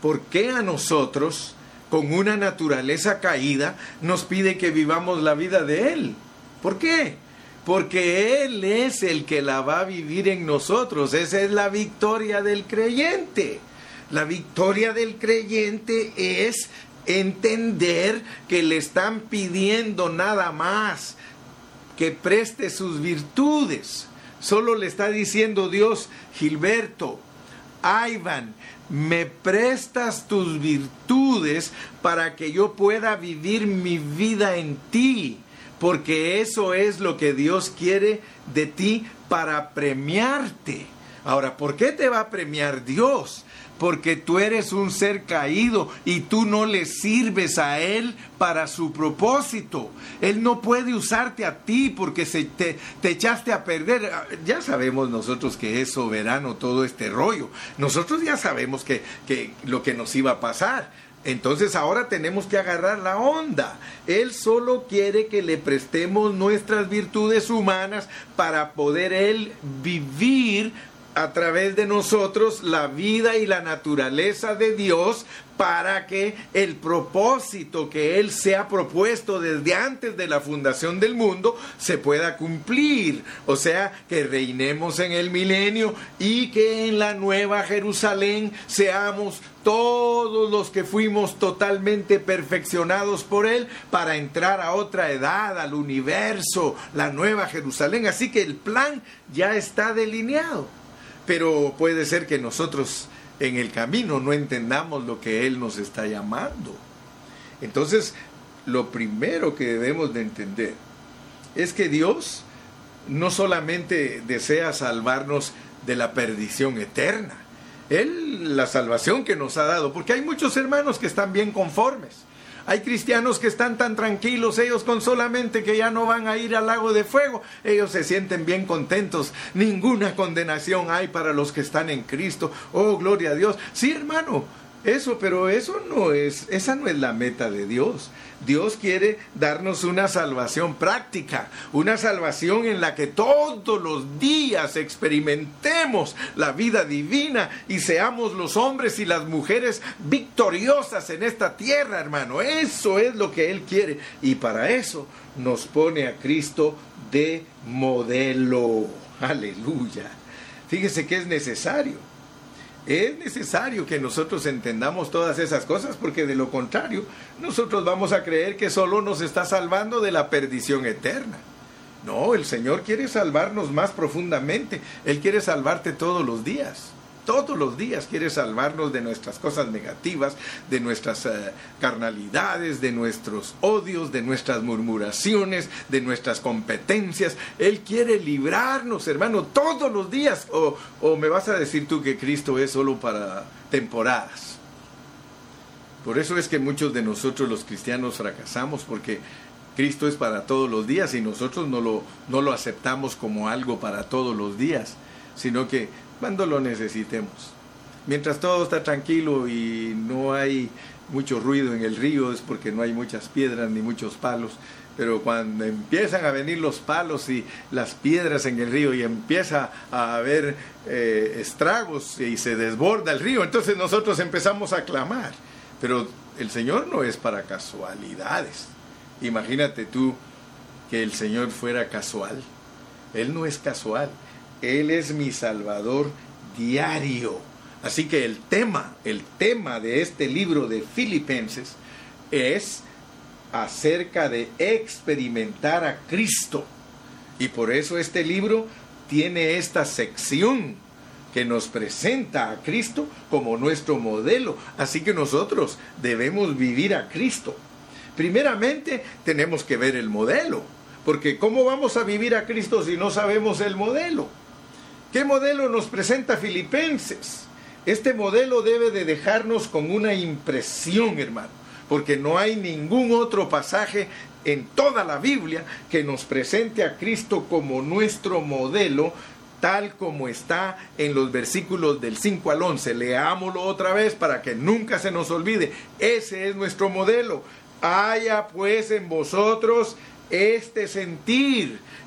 [0.00, 1.54] ¿por qué a nosotros,
[1.90, 6.14] con una naturaleza caída, nos pide que vivamos la vida de Él?
[6.62, 7.16] ¿Por qué?
[7.64, 11.14] Porque Él es el que la va a vivir en nosotros.
[11.14, 13.60] Esa es la victoria del creyente.
[14.10, 16.70] La victoria del creyente es
[17.06, 21.16] entender que le están pidiendo nada más
[21.96, 24.06] que preste sus virtudes.
[24.40, 27.18] Solo le está diciendo Dios, Gilberto,
[27.82, 28.54] Ivan,
[28.88, 35.38] me prestas tus virtudes para que yo pueda vivir mi vida en ti,
[35.78, 38.20] porque eso es lo que Dios quiere
[38.54, 40.86] de ti para premiarte,
[41.26, 43.44] Ahora, ¿por qué te va a premiar Dios?
[43.78, 48.92] porque tú eres un ser caído y tú no le sirves a Él para su
[48.92, 49.90] propósito.
[50.20, 54.10] Él no puede usarte a ti porque se te, echaste a perder.
[54.44, 57.50] Ya sabemos nosotros que es soberano todo este rollo.
[57.78, 60.90] Nosotros ya sabemos que, que lo que nos iba a pasar.
[61.24, 63.80] Entonces ahora tenemos que agarrar la onda.
[64.06, 70.72] Él solo quiere que le prestemos nuestras virtudes humanas para poder Él vivir
[71.16, 75.24] a través de nosotros la vida y la naturaleza de Dios
[75.56, 81.14] para que el propósito que Él se ha propuesto desde antes de la fundación del
[81.14, 83.24] mundo se pueda cumplir.
[83.46, 90.50] O sea, que reinemos en el milenio y que en la nueva Jerusalén seamos todos
[90.50, 97.10] los que fuimos totalmente perfeccionados por Él para entrar a otra edad, al universo, la
[97.10, 98.06] nueva Jerusalén.
[98.06, 99.02] Así que el plan
[99.32, 100.68] ya está delineado
[101.26, 103.08] pero puede ser que nosotros
[103.40, 106.74] en el camino no entendamos lo que Él nos está llamando.
[107.60, 108.14] Entonces,
[108.64, 110.74] lo primero que debemos de entender
[111.54, 112.42] es que Dios
[113.08, 115.52] no solamente desea salvarnos
[115.86, 117.34] de la perdición eterna,
[117.90, 122.25] Él la salvación que nos ha dado, porque hay muchos hermanos que están bien conformes
[122.66, 126.56] hay cristianos que están tan tranquilos, ellos con solamente que ya no van a ir
[126.56, 129.32] al lago de fuego, ellos se sienten bien contentos.
[129.54, 132.50] Ninguna condenación hay para los que están en Cristo.
[132.72, 133.56] Oh, gloria a Dios.
[133.72, 134.44] Sí, hermano,
[134.84, 138.10] eso, pero eso no es, esa no es la meta de Dios.
[138.44, 146.14] Dios quiere darnos una salvación práctica, una salvación en la que todos los días experimentemos
[146.36, 152.42] la vida divina y seamos los hombres y las mujeres victoriosas en esta tierra, hermano.
[152.42, 153.98] Eso es lo que Él quiere.
[154.22, 156.76] Y para eso nos pone a Cristo
[157.10, 158.86] de modelo.
[159.20, 160.10] Aleluya.
[160.68, 162.05] Fíjese que es necesario
[162.86, 167.04] es necesario que nosotros entendamos todas esas cosas porque de lo contrario
[167.40, 171.38] nosotros vamos a creer que solo nos está salvando de la perdición eterna.
[172.04, 174.80] No, el Señor quiere salvarnos más profundamente.
[175.04, 176.92] Él quiere salvarte todos los días
[177.26, 180.36] todos los días quiere salvarnos de nuestras cosas negativas,
[180.70, 187.36] de nuestras eh, carnalidades, de nuestros odios, de nuestras murmuraciones, de nuestras competencias.
[187.58, 190.46] Él quiere librarnos, hermano, todos los días.
[190.52, 194.56] O, o me vas a decir tú que Cristo es solo para temporadas.
[196.04, 199.18] Por eso es que muchos de nosotros los cristianos fracasamos, porque
[199.74, 203.78] Cristo es para todos los días y nosotros no lo, no lo aceptamos como algo
[203.80, 204.94] para todos los días,
[205.34, 205.88] sino que
[206.20, 207.52] cuando lo necesitemos.
[208.06, 210.70] Mientras todo está tranquilo y no hay
[211.08, 214.52] mucho ruido en el río es porque no hay muchas piedras ni muchos palos.
[214.96, 219.70] Pero cuando empiezan a venir los palos y las piedras en el río y empieza
[219.90, 225.32] a haber eh, estragos y se desborda el río, entonces nosotros empezamos a clamar.
[225.80, 228.68] Pero el Señor no es para casualidades.
[229.20, 230.14] Imagínate tú
[230.90, 232.42] que el Señor fuera casual.
[233.12, 234.08] Él no es casual.
[234.66, 236.10] Él es mi Salvador
[236.56, 237.38] diario.
[237.82, 241.76] Así que el tema, el tema de este libro de Filipenses
[242.30, 242.82] es
[243.52, 246.64] acerca de experimentar a Cristo.
[247.38, 248.66] Y por eso este libro
[249.08, 250.74] tiene esta sección
[251.32, 254.56] que nos presenta a Cristo como nuestro modelo.
[254.78, 257.56] Así que nosotros debemos vivir a Cristo.
[258.16, 260.62] Primeramente tenemos que ver el modelo,
[261.04, 264.28] porque ¿cómo vamos a vivir a Cristo si no sabemos el modelo?
[265.12, 267.44] ¿Qué modelo nos presenta Filipenses?
[267.86, 271.48] Este modelo debe de dejarnos con una impresión, hermano,
[271.88, 274.08] porque no hay ningún otro pasaje
[274.44, 279.12] en toda la Biblia que nos presente a Cristo como nuestro modelo,
[279.60, 282.94] tal como está en los versículos del 5 al 11.
[282.94, 285.72] Leámoslo otra vez para que nunca se nos olvide.
[286.00, 287.42] Ese es nuestro modelo.
[287.80, 289.96] Haya pues en vosotros
[290.30, 291.78] este sentir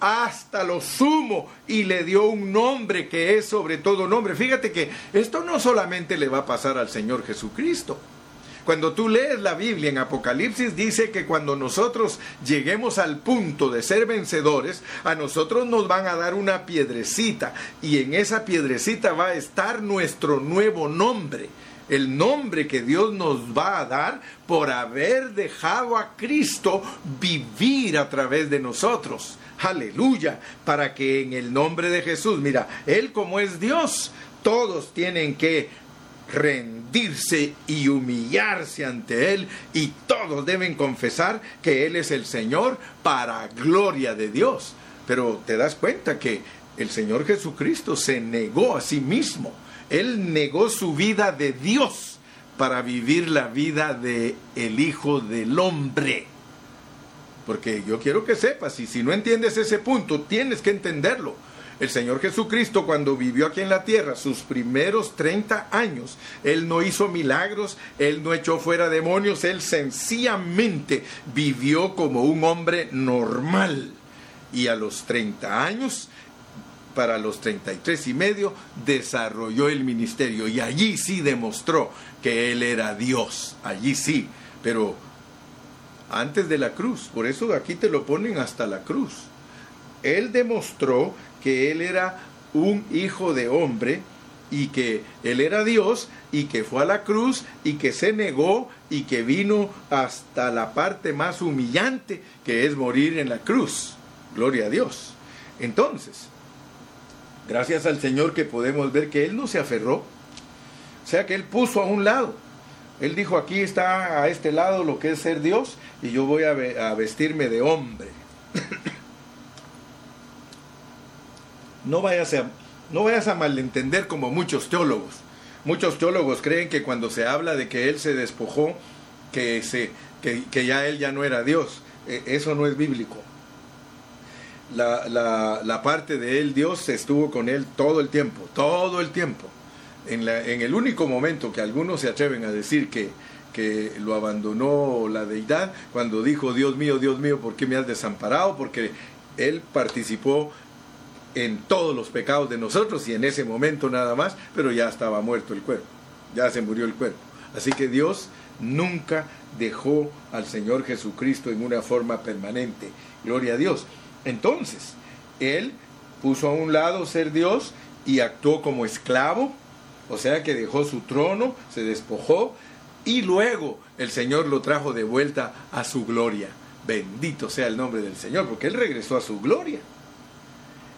[0.00, 4.34] hasta lo sumo y le dio un nombre que es sobre todo nombre.
[4.34, 7.98] Fíjate que esto no solamente le va a pasar al Señor Jesucristo.
[8.64, 13.82] Cuando tú lees la Biblia en Apocalipsis dice que cuando nosotros lleguemos al punto de
[13.82, 19.28] ser vencedores, a nosotros nos van a dar una piedrecita y en esa piedrecita va
[19.28, 21.48] a estar nuestro nuevo nombre
[21.88, 26.82] el nombre que Dios nos va a dar por haber dejado a Cristo
[27.20, 29.38] vivir a través de nosotros.
[29.60, 35.34] Aleluya, para que en el nombre de Jesús, mira, Él como es Dios, todos tienen
[35.34, 35.68] que
[36.32, 43.48] rendirse y humillarse ante Él y todos deben confesar que Él es el Señor para
[43.48, 44.74] gloria de Dios.
[45.06, 46.42] Pero te das cuenta que
[46.76, 49.52] el Señor Jesucristo se negó a sí mismo.
[49.90, 52.18] Él negó su vida de Dios
[52.58, 56.26] para vivir la vida de el Hijo del Hombre.
[57.48, 61.34] Porque yo quiero que sepas, y si no entiendes ese punto, tienes que entenderlo.
[61.80, 66.82] El Señor Jesucristo cuando vivió aquí en la tierra sus primeros 30 años, Él no
[66.82, 73.92] hizo milagros, Él no echó fuera demonios, Él sencillamente vivió como un hombre normal.
[74.52, 76.10] Y a los 30 años,
[76.94, 78.52] para los 33 y medio,
[78.84, 84.28] desarrolló el ministerio y allí sí demostró que Él era Dios, allí sí,
[84.62, 85.07] pero
[86.10, 89.12] antes de la cruz, por eso aquí te lo ponen hasta la cruz.
[90.02, 92.20] Él demostró que él era
[92.54, 94.00] un hijo de hombre
[94.50, 98.68] y que él era Dios y que fue a la cruz y que se negó
[98.88, 103.94] y que vino hasta la parte más humillante que es morir en la cruz.
[104.34, 105.12] Gloria a Dios.
[105.60, 106.28] Entonces,
[107.48, 111.44] gracias al Señor que podemos ver que Él no se aferró, o sea que Él
[111.44, 112.34] puso a un lado.
[113.00, 116.42] Él dijo, aquí está a este lado lo que es ser Dios y yo voy
[116.42, 118.08] a, vestirme de hombre.
[121.84, 122.34] no vayas
[123.28, 125.14] a, malentender como muchos teólogos.
[125.64, 128.74] Muchos teólogos creen que cuando se habla de que él se despojó,
[129.32, 129.90] que, se,
[130.22, 131.82] que, ya él ya no era Dios.
[132.08, 133.18] E, eso no es bíblico.
[134.74, 139.46] La, la, parte de él, Dios estuvo con él todo el tiempo, todo el tiempo.
[140.06, 143.10] En, el único momento que algunos se atreven a decir que,
[143.52, 147.86] que lo abandonó la deidad, cuando dijo, Dios mío, Dios mío, ¿por qué me has
[147.86, 148.56] desamparado?
[148.56, 148.92] Porque
[149.36, 150.50] él participó
[151.34, 155.20] en todos los pecados de nosotros y en ese momento nada más, pero ya estaba
[155.20, 155.86] muerto el cuerpo,
[156.34, 157.18] ya se murió el cuerpo.
[157.54, 158.28] Así que Dios
[158.60, 159.26] nunca
[159.58, 162.90] dejó al Señor Jesucristo en una forma permanente.
[163.24, 163.86] Gloria a Dios.
[164.24, 164.94] Entonces,
[165.40, 165.72] Él
[166.22, 167.72] puso a un lado ser Dios
[168.04, 169.52] y actuó como esclavo,
[170.08, 172.54] o sea que dejó su trono, se despojó
[173.04, 176.48] y luego el Señor lo trajo de vuelta a su gloria.
[176.86, 179.80] Bendito sea el nombre del Señor, porque Él regresó a su gloria.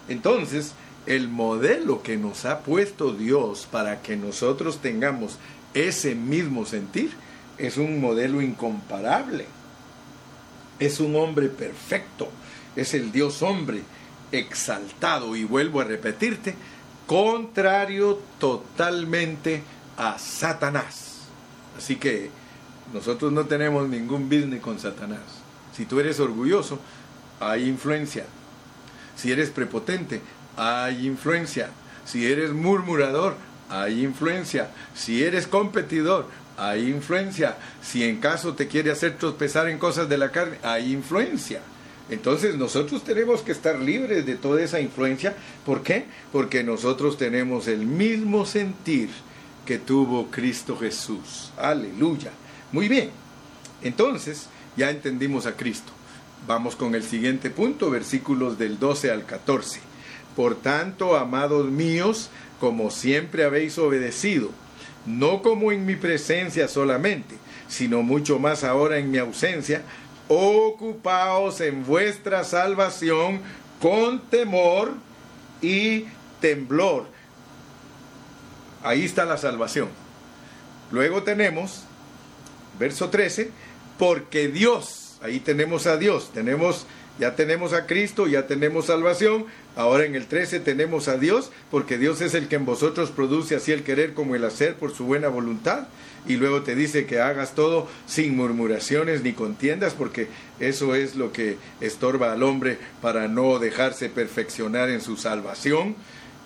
[0.07, 0.73] Entonces,
[1.05, 5.37] el modelo que nos ha puesto Dios para que nosotros tengamos
[5.73, 7.11] ese mismo sentir
[7.57, 9.45] es un modelo incomparable.
[10.79, 12.29] Es un hombre perfecto,
[12.75, 13.83] es el Dios hombre
[14.31, 16.55] exaltado y vuelvo a repetirte,
[17.11, 19.63] contrario totalmente
[19.97, 21.27] a Satanás.
[21.77, 22.29] Así que
[22.93, 25.19] nosotros no tenemos ningún business con Satanás.
[25.75, 26.79] Si tú eres orgulloso,
[27.41, 28.25] hay influencia
[29.21, 30.19] si eres prepotente,
[30.57, 31.69] hay influencia.
[32.05, 33.35] Si eres murmurador,
[33.69, 34.71] hay influencia.
[34.95, 36.25] Si eres competidor,
[36.57, 37.57] hay influencia.
[37.83, 41.61] Si en caso te quiere hacer tropezar en cosas de la carne, hay influencia.
[42.11, 45.35] Entonces nosotros tenemos que estar libres de toda esa influencia.
[45.65, 46.05] ¿Por qué?
[46.31, 49.09] Porque nosotros tenemos el mismo sentir
[49.65, 51.51] que tuvo Cristo Jesús.
[51.57, 52.31] Aleluya.
[52.73, 53.11] Muy bien.
[53.81, 55.93] Entonces ya entendimos a Cristo.
[56.45, 59.79] Vamos con el siguiente punto, versículos del 12 al 14.
[60.35, 64.49] Por tanto, amados míos, como siempre habéis obedecido,
[65.05, 67.35] no como en mi presencia solamente,
[67.67, 69.83] sino mucho más ahora en mi ausencia,
[70.31, 73.41] ocupaos en vuestra salvación
[73.81, 74.93] con temor
[75.61, 76.05] y
[76.39, 77.05] temblor.
[78.83, 79.89] Ahí está la salvación.
[80.91, 81.83] Luego tenemos,
[82.79, 83.51] verso 13,
[83.97, 86.87] porque Dios Ahí tenemos a Dios, tenemos
[87.19, 89.45] ya tenemos a Cristo, ya tenemos salvación.
[89.75, 93.55] Ahora en el 13 tenemos a Dios, porque Dios es el que en vosotros produce
[93.55, 95.87] así el querer como el hacer por su buena voluntad.
[96.27, 100.27] Y luego te dice que hagas todo sin murmuraciones ni contiendas, porque
[100.59, 105.95] eso es lo que estorba al hombre para no dejarse perfeccionar en su salvación.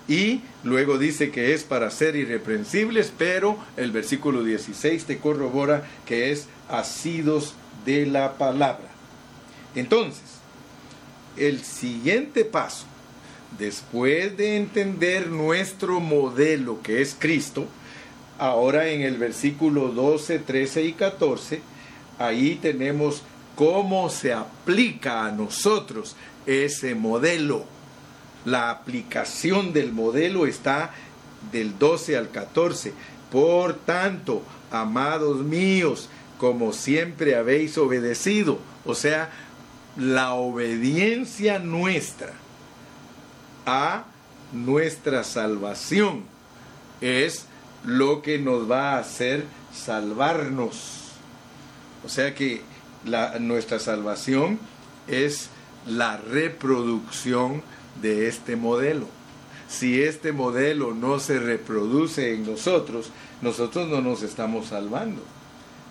[0.07, 6.31] Y luego dice que es para ser irreprensibles, pero el versículo 16 te corrobora que
[6.31, 7.55] es asidos
[7.85, 8.87] de la palabra.
[9.75, 10.23] Entonces,
[11.37, 12.85] el siguiente paso,
[13.57, 17.67] después de entender nuestro modelo que es Cristo,
[18.37, 21.61] Ahora en el versículo 12, 13 y 14,
[22.19, 23.23] ahí tenemos
[23.55, 26.15] cómo se aplica a nosotros
[26.45, 27.65] ese modelo.
[28.43, 30.91] La aplicación del modelo está
[31.51, 32.93] del 12 al 14.
[33.31, 39.29] Por tanto, amados míos, como siempre habéis obedecido, o sea,
[39.97, 42.33] la obediencia nuestra
[43.65, 44.05] a
[44.51, 46.23] nuestra salvación
[47.01, 47.47] es
[47.85, 51.11] lo que nos va a hacer salvarnos.
[52.03, 52.61] O sea que
[53.39, 54.59] nuestra salvación
[55.07, 55.49] es
[55.87, 57.61] la reproducción
[58.01, 59.07] de este modelo.
[59.67, 63.11] Si este modelo no se reproduce en nosotros,
[63.41, 65.21] nosotros no nos estamos salvando.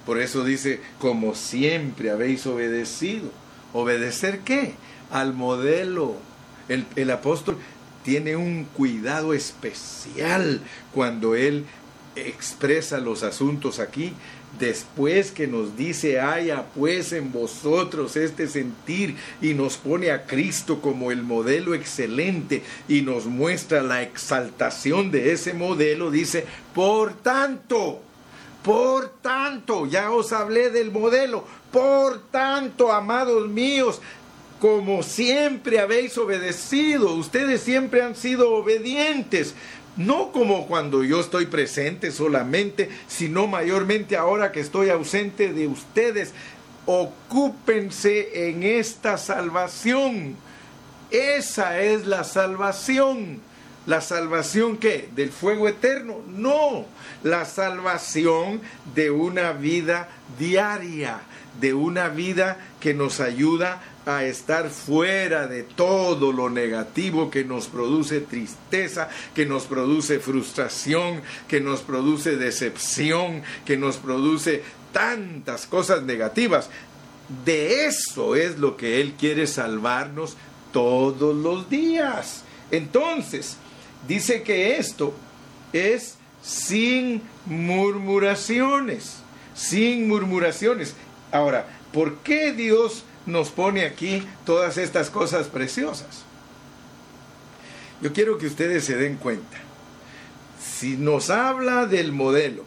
[0.07, 3.31] Por eso dice, como siempre habéis obedecido.
[3.73, 4.75] ¿Obedecer qué?
[5.11, 6.17] Al modelo.
[6.69, 7.57] El, el apóstol
[8.05, 10.61] tiene un cuidado especial
[10.93, 11.65] cuando él
[12.17, 14.15] expresa los asuntos aquí
[14.59, 20.81] después que nos dice, haya pues en vosotros este sentir y nos pone a Cristo
[20.81, 28.01] como el modelo excelente y nos muestra la exaltación de ese modelo, dice, por tanto,
[28.63, 34.01] por tanto, ya os hablé del modelo, por tanto, amados míos,
[34.61, 39.55] como siempre habéis obedecido, ustedes siempre han sido obedientes,
[39.97, 46.33] no como cuando yo estoy presente solamente, sino mayormente ahora que estoy ausente de ustedes.
[46.87, 50.37] Ocúpense en esta salvación.
[51.11, 53.41] Esa es la salvación.
[53.87, 55.09] ¿La salvación qué?
[55.15, 56.17] ¿Del fuego eterno?
[56.27, 56.87] No,
[57.23, 58.63] la salvación
[58.95, 61.21] de una vida diaria,
[61.61, 67.67] de una vida que nos ayuda a estar fuera de todo lo negativo que nos
[67.67, 76.03] produce tristeza, que nos produce frustración, que nos produce decepción, que nos produce tantas cosas
[76.03, 76.69] negativas.
[77.45, 80.37] De eso es lo que Él quiere salvarnos
[80.73, 82.45] todos los días.
[82.71, 83.57] Entonces,
[84.07, 85.15] dice que esto
[85.73, 89.17] es sin murmuraciones,
[89.55, 90.95] sin murmuraciones.
[91.33, 96.25] Ahora, ¿por qué Dios nos pone aquí todas estas cosas preciosas.
[98.01, 99.59] Yo quiero que ustedes se den cuenta.
[100.61, 102.65] Si nos habla del modelo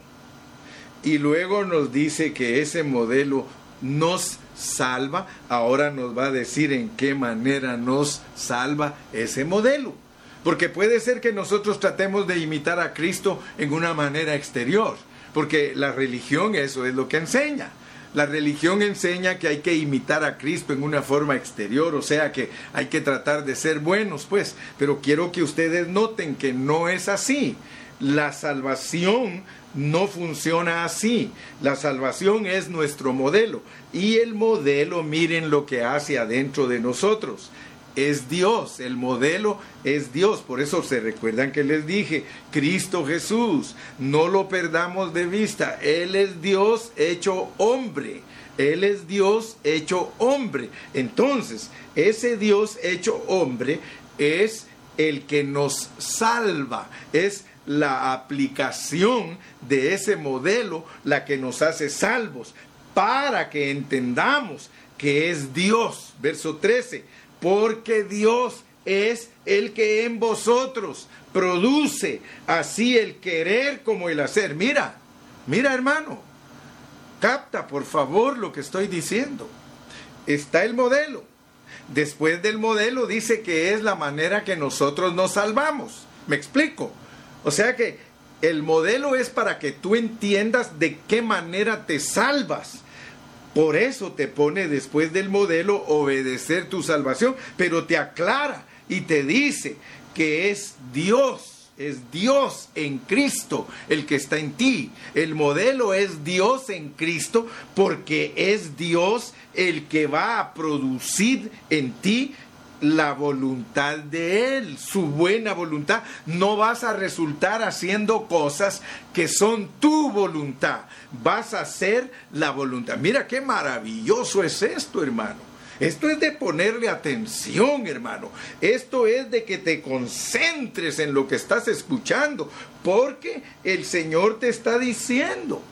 [1.02, 3.46] y luego nos dice que ese modelo
[3.80, 9.94] nos salva, ahora nos va a decir en qué manera nos salva ese modelo.
[10.42, 14.96] Porque puede ser que nosotros tratemos de imitar a Cristo en una manera exterior,
[15.34, 17.70] porque la religión eso es lo que enseña.
[18.14, 22.32] La religión enseña que hay que imitar a Cristo en una forma exterior, o sea
[22.32, 24.56] que hay que tratar de ser buenos, pues.
[24.78, 27.56] Pero quiero que ustedes noten que no es así.
[28.00, 29.42] La salvación
[29.74, 31.32] no funciona así.
[31.60, 33.62] La salvación es nuestro modelo.
[33.92, 37.50] Y el modelo, miren lo que hace adentro de nosotros
[37.98, 40.40] es Dios, el modelo es Dios.
[40.40, 45.80] Por eso se recuerdan que les dije, Cristo Jesús, no lo perdamos de vista.
[45.82, 48.22] Él es Dios hecho hombre.
[48.56, 50.70] Él es Dios hecho hombre.
[50.94, 53.80] Entonces, ese Dios hecho hombre
[54.18, 59.38] es el que nos salva, es la aplicación
[59.68, 62.54] de ese modelo la que nos hace salvos,
[62.94, 66.14] para que entendamos que es Dios.
[66.20, 74.20] Verso 13 porque Dios es el que en vosotros produce así el querer como el
[74.20, 74.54] hacer.
[74.54, 74.96] Mira,
[75.46, 76.20] mira hermano,
[77.20, 79.48] capta por favor lo que estoy diciendo.
[80.26, 81.24] Está el modelo.
[81.88, 86.04] Después del modelo dice que es la manera que nosotros nos salvamos.
[86.26, 86.92] ¿Me explico?
[87.44, 87.98] O sea que
[88.42, 92.82] el modelo es para que tú entiendas de qué manera te salvas.
[93.54, 99.22] Por eso te pone después del modelo obedecer tu salvación, pero te aclara y te
[99.22, 99.76] dice
[100.14, 104.90] que es Dios, es Dios en Cristo el que está en ti.
[105.14, 111.92] El modelo es Dios en Cristo porque es Dios el que va a producir en
[111.92, 112.34] ti
[112.80, 116.02] la voluntad de Él, su buena voluntad.
[116.26, 120.82] No vas a resultar haciendo cosas que son tu voluntad.
[121.22, 122.96] Vas a hacer la voluntad.
[122.98, 125.48] Mira qué maravilloso es esto, hermano.
[125.80, 128.30] Esto es de ponerle atención, hermano.
[128.60, 132.50] Esto es de que te concentres en lo que estás escuchando,
[132.82, 135.62] porque el Señor te está diciendo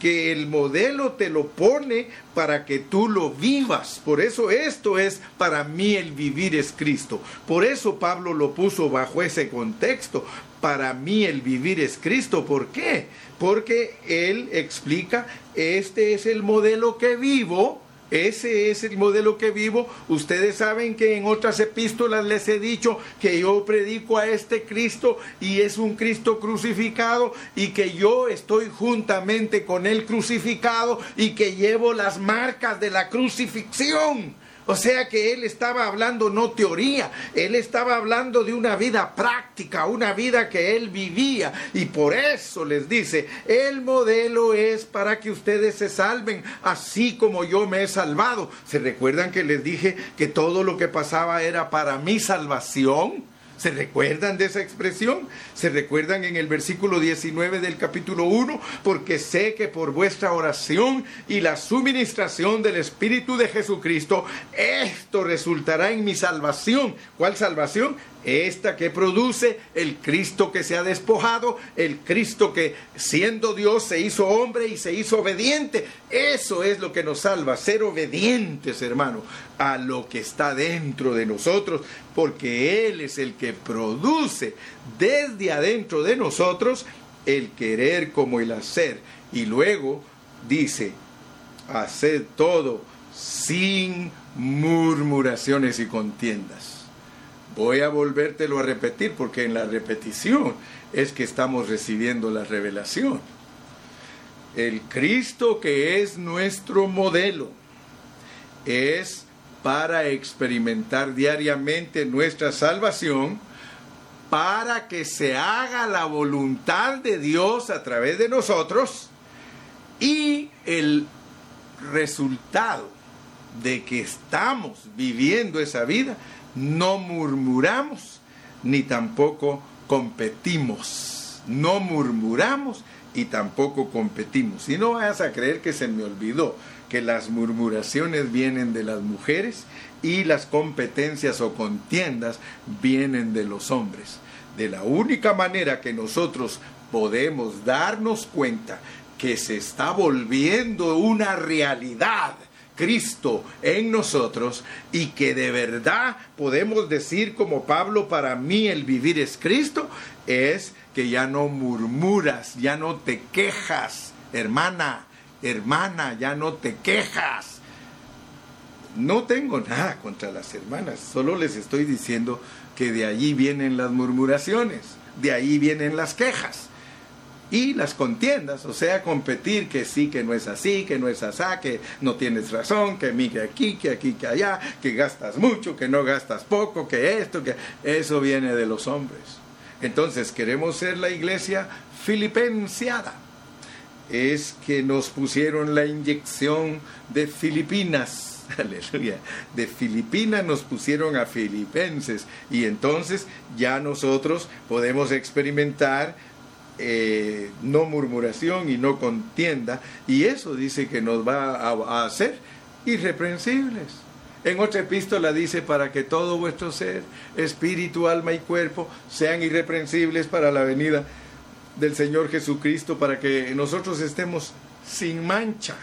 [0.00, 4.00] que el modelo te lo pone para que tú lo vivas.
[4.04, 7.20] Por eso esto es para mí el vivir es Cristo.
[7.46, 10.24] Por eso Pablo lo puso bajo ese contexto.
[10.60, 12.44] Para mí el vivir es Cristo.
[12.44, 13.06] ¿Por qué?
[13.38, 17.80] Porque él explica, este es el modelo que vivo
[18.10, 19.88] ese es el modelo que vivo.
[20.08, 25.18] Ustedes saben que en otras epístolas les he dicho que yo predico a este Cristo
[25.40, 31.54] y es un Cristo crucificado y que yo estoy juntamente con él crucificado y que
[31.54, 34.34] llevo las marcas de la crucifixión.
[34.70, 39.86] O sea que él estaba hablando no teoría, él estaba hablando de una vida práctica,
[39.86, 41.52] una vida que él vivía.
[41.74, 47.42] Y por eso les dice, el modelo es para que ustedes se salven, así como
[47.42, 48.48] yo me he salvado.
[48.64, 53.24] ¿Se recuerdan que les dije que todo lo que pasaba era para mi salvación?
[53.60, 55.28] ¿Se recuerdan de esa expresión?
[55.52, 58.58] ¿Se recuerdan en el versículo 19 del capítulo 1?
[58.82, 64.24] Porque sé que por vuestra oración y la suministración del Espíritu de Jesucristo,
[64.56, 66.94] esto resultará en mi salvación.
[67.18, 67.96] ¿Cuál salvación?
[68.24, 74.00] Esta que produce el Cristo que se ha despojado, el Cristo que siendo Dios se
[74.00, 75.86] hizo hombre y se hizo obediente.
[76.10, 79.22] Eso es lo que nos salva, ser obedientes, hermano,
[79.58, 81.82] a lo que está dentro de nosotros,
[82.14, 84.54] porque Él es el que produce
[84.98, 86.84] desde adentro de nosotros
[87.26, 89.00] el querer como el hacer.
[89.32, 90.02] Y luego
[90.48, 90.92] dice,
[91.68, 92.82] haced todo
[93.14, 96.79] sin murmuraciones y contiendas
[97.56, 100.54] Voy a volvértelo a repetir porque en la repetición
[100.92, 103.20] es que estamos recibiendo la revelación.
[104.56, 107.50] El Cristo que es nuestro modelo
[108.66, 109.24] es
[109.62, 113.38] para experimentar diariamente nuestra salvación,
[114.30, 119.08] para que se haga la voluntad de Dios a través de nosotros
[119.98, 121.06] y el
[121.92, 122.88] resultado
[123.62, 126.16] de que estamos viviendo esa vida
[126.54, 128.20] no murmuramos
[128.62, 131.42] ni tampoco competimos.
[131.46, 132.84] No murmuramos
[133.14, 134.68] y tampoco competimos.
[134.68, 136.56] Y no vayas a creer que se me olvidó
[136.88, 139.64] que las murmuraciones vienen de las mujeres
[140.02, 142.38] y las competencias o contiendas
[142.82, 144.18] vienen de los hombres.
[144.56, 148.80] De la única manera que nosotros podemos darnos cuenta
[149.18, 152.34] que se está volviendo una realidad
[152.80, 159.18] Cristo en nosotros y que de verdad podemos decir como Pablo, para mí el vivir
[159.18, 159.90] es Cristo,
[160.26, 165.04] es que ya no murmuras, ya no te quejas, hermana,
[165.42, 167.58] hermana, ya no te quejas.
[168.96, 172.40] No tengo nada contra las hermanas, solo les estoy diciendo
[172.76, 174.80] que de allí vienen las murmuraciones,
[175.20, 176.69] de ahí vienen las quejas
[177.50, 181.22] y las contiendas, o sea, competir que sí, que no es así, que no es
[181.22, 185.76] así, que no tienes razón, que mire aquí, que aquí, que allá, que gastas mucho,
[185.76, 189.20] que no gastas poco, que esto, que eso viene de los hombres.
[189.82, 191.68] Entonces, queremos ser la iglesia
[192.04, 193.14] filipenciada.
[194.10, 199.18] Es que nos pusieron la inyección de Filipinas, aleluya,
[199.54, 203.26] de Filipinas nos pusieron a filipenses y entonces
[203.56, 206.16] ya nosotros podemos experimentar
[206.80, 212.38] eh, no murmuración y no contienda, y eso dice que nos va a, hacer
[212.86, 213.86] irreprensibles.
[214.42, 217.02] En otra epístola dice, para que todo vuestro ser,
[217.36, 221.04] espíritu, alma y cuerpo, sean irreprensibles para la venida
[221.76, 224.52] del Señor Jesucristo, para que nosotros estemos
[224.86, 225.76] sin mancha.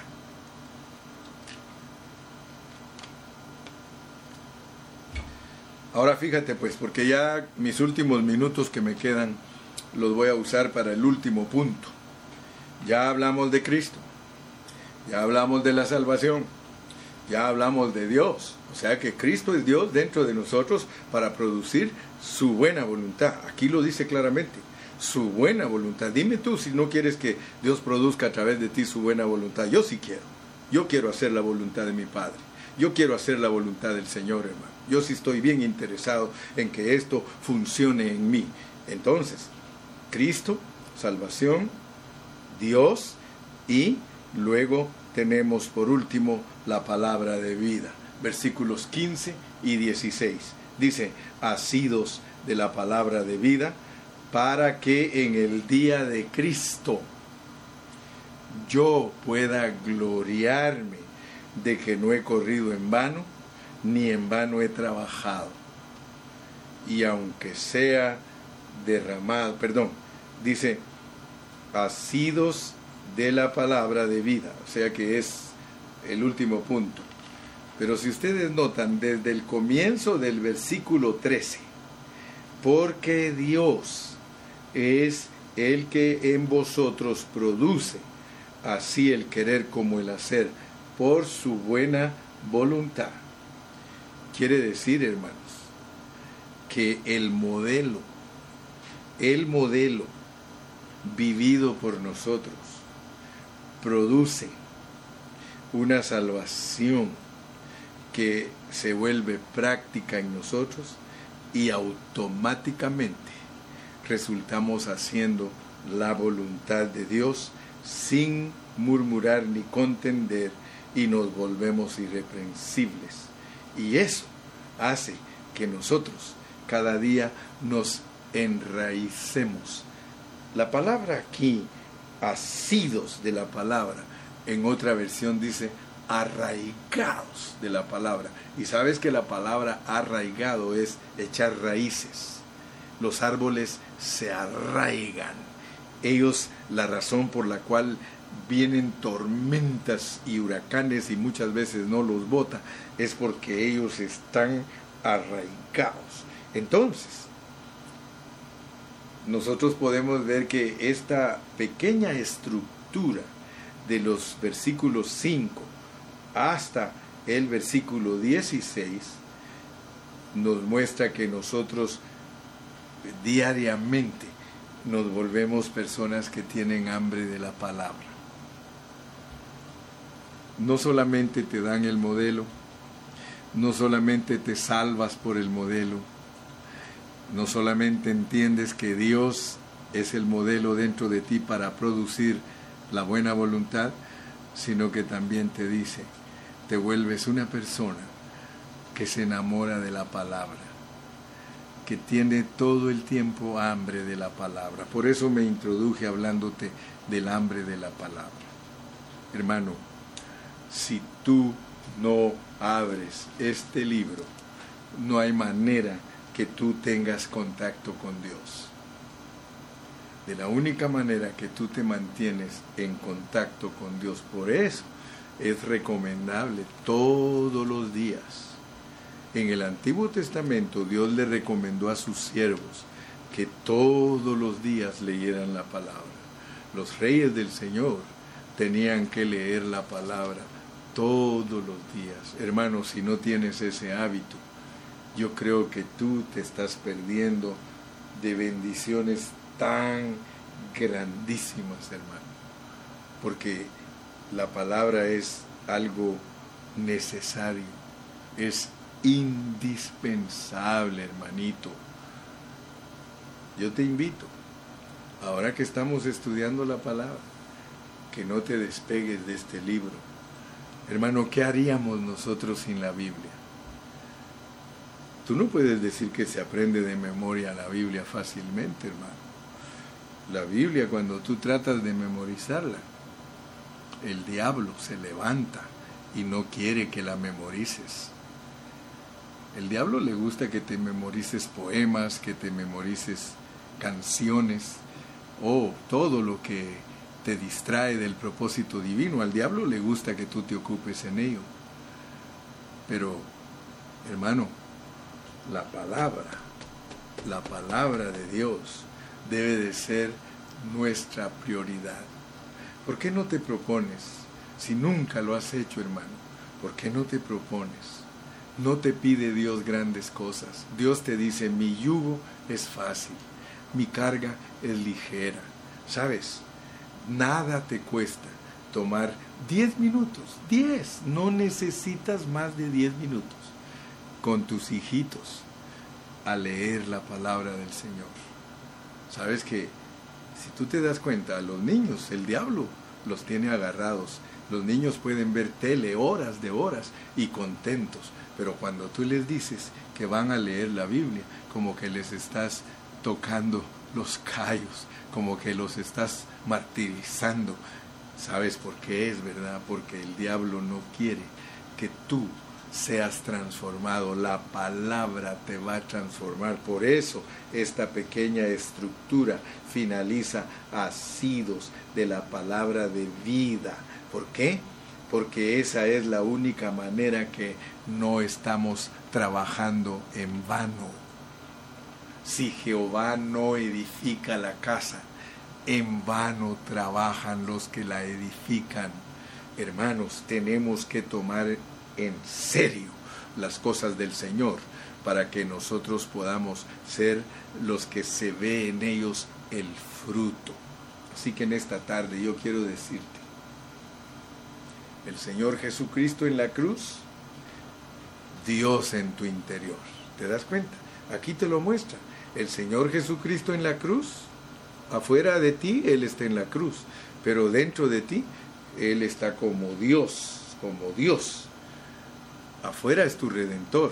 [5.98, 9.36] Ahora fíjate pues, porque ya mis últimos minutos que me quedan,
[9.96, 11.88] los voy a usar para el último punto.
[12.86, 13.98] Ya hablamos de Cristo,
[15.10, 16.46] ya hablamos de la salvación,
[17.30, 18.56] ya hablamos de Dios.
[18.72, 23.34] O sea que Cristo es Dios dentro de nosotros para producir su buena voluntad.
[23.48, 24.60] Aquí lo dice claramente,
[25.00, 26.12] su buena voluntad.
[26.12, 29.66] Dime tú si no quieres que Dios produzca a través de ti su buena voluntad.
[29.66, 30.22] Yo sí quiero.
[30.72, 32.38] Yo quiero hacer la voluntad de mi Padre.
[32.78, 34.78] Yo quiero hacer la voluntad del Señor, hermano.
[34.90, 38.46] Yo sí estoy bien interesado en que esto funcione en mí.
[38.88, 39.48] Entonces,
[40.18, 40.58] Cristo,
[41.00, 41.70] salvación,
[42.60, 43.14] Dios
[43.68, 43.98] y
[44.36, 47.92] luego tenemos por último la palabra de vida.
[48.24, 50.36] Versículos 15 y 16.
[50.80, 53.74] Dice, asidos de la palabra de vida
[54.32, 57.00] para que en el día de Cristo
[58.68, 60.98] yo pueda gloriarme
[61.64, 63.24] de que no he corrido en vano,
[63.84, 65.50] ni en vano he trabajado.
[66.88, 68.18] Y aunque sea
[68.84, 69.92] derramado, perdón,
[70.44, 70.80] dice,
[71.74, 72.74] asidos
[73.16, 75.48] de la palabra de vida, o sea que es
[76.08, 77.02] el último punto.
[77.80, 81.60] Pero si ustedes notan desde el comienzo del versículo 13,
[82.64, 84.16] porque Dios
[84.74, 87.98] es el que en vosotros produce
[88.64, 90.50] así el querer como el hacer
[90.98, 92.14] por su buena
[92.52, 93.10] voluntad.
[94.36, 95.36] Quiere decir, hermanos,
[96.70, 98.00] que el modelo,
[99.20, 100.06] el modelo
[101.16, 102.54] vivido por nosotros,
[103.84, 104.50] produce
[105.74, 107.10] una salvación
[108.14, 110.96] que se vuelve práctica en nosotros
[111.54, 113.16] y automáticamente
[114.08, 115.52] resultamos haciendo
[115.92, 117.52] la voluntad de Dios
[117.84, 120.52] sin murmurar ni contender
[120.96, 123.28] y nos volvemos irreprensibles.
[123.78, 124.26] Y eso
[124.80, 125.16] hace
[125.54, 126.34] que nosotros
[126.68, 127.32] cada día
[127.62, 128.02] nos
[128.34, 129.84] enraicemos.
[130.58, 131.68] La palabra aquí,
[132.20, 134.04] asidos de la palabra,
[134.48, 135.70] en otra versión dice
[136.08, 138.32] arraigados de la palabra.
[138.58, 142.38] Y sabes que la palabra arraigado es echar raíces.
[143.00, 145.36] Los árboles se arraigan.
[146.02, 147.96] Ellos, la razón por la cual
[148.50, 152.62] vienen tormentas y huracanes y muchas veces no los bota,
[152.98, 154.64] es porque ellos están
[155.04, 156.26] arraigados.
[156.56, 157.27] Entonces,
[159.28, 163.22] nosotros podemos ver que esta pequeña estructura
[163.88, 165.62] de los versículos 5
[166.34, 166.94] hasta
[167.26, 169.02] el versículo 16
[170.36, 172.00] nos muestra que nosotros
[173.24, 174.28] diariamente
[174.86, 178.06] nos volvemos personas que tienen hambre de la palabra.
[180.58, 182.46] No solamente te dan el modelo,
[183.54, 185.98] no solamente te salvas por el modelo,
[187.34, 189.58] no solamente entiendes que Dios
[189.94, 192.40] es el modelo dentro de ti para producir
[192.92, 193.92] la buena voluntad,
[194.54, 196.04] sino que también te dice,
[196.68, 198.00] te vuelves una persona
[198.96, 200.58] que se enamora de la palabra,
[201.86, 204.86] que tiene todo el tiempo hambre de la palabra.
[204.86, 206.72] Por eso me introduje hablándote
[207.10, 208.32] del hambre de la palabra.
[209.34, 209.74] Hermano,
[210.72, 211.54] si tú
[212.02, 214.24] no abres este libro,
[215.06, 215.98] no hay manera
[216.38, 218.68] que tú tengas contacto con Dios.
[220.28, 224.84] De la única manera que tú te mantienes en contacto con Dios, por eso
[225.40, 228.52] es recomendable todos los días.
[229.34, 232.86] En el Antiguo Testamento Dios le recomendó a sus siervos
[233.36, 236.04] que todos los días leyeran la palabra.
[236.76, 237.98] Los reyes del Señor
[238.58, 240.42] tenían que leer la palabra
[240.94, 242.36] todos los días.
[242.40, 244.38] Hermano, si no tienes ese hábito,
[245.18, 247.56] yo creo que tú te estás perdiendo
[248.22, 250.16] de bendiciones tan
[250.80, 252.22] grandísimas, hermano.
[253.22, 253.66] Porque
[254.32, 256.16] la palabra es algo
[256.76, 257.64] necesario,
[258.38, 258.70] es
[259.02, 261.72] indispensable, hermanito.
[263.60, 264.28] Yo te invito,
[265.24, 267.18] ahora que estamos estudiando la palabra,
[268.14, 269.94] que no te despegues de este libro.
[270.90, 273.32] Hermano, ¿qué haríamos nosotros sin la Biblia?
[275.28, 279.28] Tú no puedes decir que se aprende de memoria la Biblia fácilmente, hermano.
[280.32, 282.78] La Biblia, cuando tú tratas de memorizarla,
[284.06, 285.62] el diablo se levanta
[286.16, 288.10] y no quiere que la memorices.
[289.58, 293.32] El diablo le gusta que te memorices poemas, que te memorices
[293.80, 294.78] canciones
[295.44, 296.78] o todo lo que
[297.26, 299.22] te distrae del propósito divino.
[299.22, 301.40] Al diablo le gusta que tú te ocupes en ello.
[302.88, 303.18] Pero,
[304.10, 304.48] hermano,
[305.52, 306.26] la palabra,
[307.28, 308.60] la palabra de Dios
[309.30, 310.12] debe de ser
[310.74, 312.02] nuestra prioridad.
[312.86, 314.26] ¿Por qué no te propones?
[314.58, 316.08] Si nunca lo has hecho, hermano,
[316.62, 318.04] ¿por qué no te propones?
[318.58, 320.66] No te pide Dios grandes cosas.
[320.78, 322.20] Dios te dice, mi yugo
[322.50, 323.16] es fácil,
[323.74, 325.40] mi carga es ligera.
[325.88, 326.42] ¿Sabes?
[327.08, 328.28] Nada te cuesta
[328.74, 329.14] tomar
[329.48, 333.37] 10 minutos, 10, no necesitas más de 10 minutos
[334.28, 335.40] con tus hijitos
[336.26, 338.10] a leer la palabra del Señor.
[339.10, 339.70] Sabes que
[340.38, 342.66] si tú te das cuenta, los niños, el diablo
[343.06, 344.20] los tiene agarrados.
[344.52, 349.70] Los niños pueden ver tele horas de horas y contentos, pero cuando tú les dices
[349.98, 351.24] que van a leer la Biblia,
[351.54, 352.64] como que les estás
[353.04, 353.64] tocando
[353.96, 357.56] los callos, como que los estás martirizando.
[358.18, 359.62] ¿Sabes por qué es verdad?
[359.70, 361.24] Porque el diablo no quiere
[361.78, 362.28] que tú
[362.72, 364.16] seas transformado.
[364.16, 366.56] La palabra te va a transformar.
[366.58, 369.40] Por eso esta pequeña estructura
[369.72, 373.74] finaliza asidos de la palabra de vida.
[374.12, 374.60] ¿Por qué?
[375.12, 377.56] Porque esa es la única manera que
[377.88, 380.90] no estamos trabajando en vano.
[382.26, 385.02] Si Jehová no edifica la casa,
[385.66, 388.92] en vano trabajan los que la edifican.
[389.58, 391.58] Hermanos, tenemos que tomar
[391.98, 392.90] en serio
[393.36, 394.60] las cosas del Señor
[395.04, 397.22] para que nosotros podamos ser
[397.64, 399.66] los que se ve en ellos el
[400.06, 400.54] fruto.
[401.14, 403.06] Así que en esta tarde yo quiero decirte,
[405.08, 406.96] el Señor Jesucristo en la cruz,
[408.46, 409.78] Dios en tu interior.
[410.18, 410.76] ¿Te das cuenta?
[411.14, 411.98] Aquí te lo muestra.
[412.36, 414.08] El Señor Jesucristo en la cruz,
[414.92, 416.76] afuera de ti Él está en la cruz,
[417.24, 418.26] pero dentro de ti
[418.78, 421.47] Él está como Dios, como Dios.
[422.68, 423.92] Afuera es tu redentor,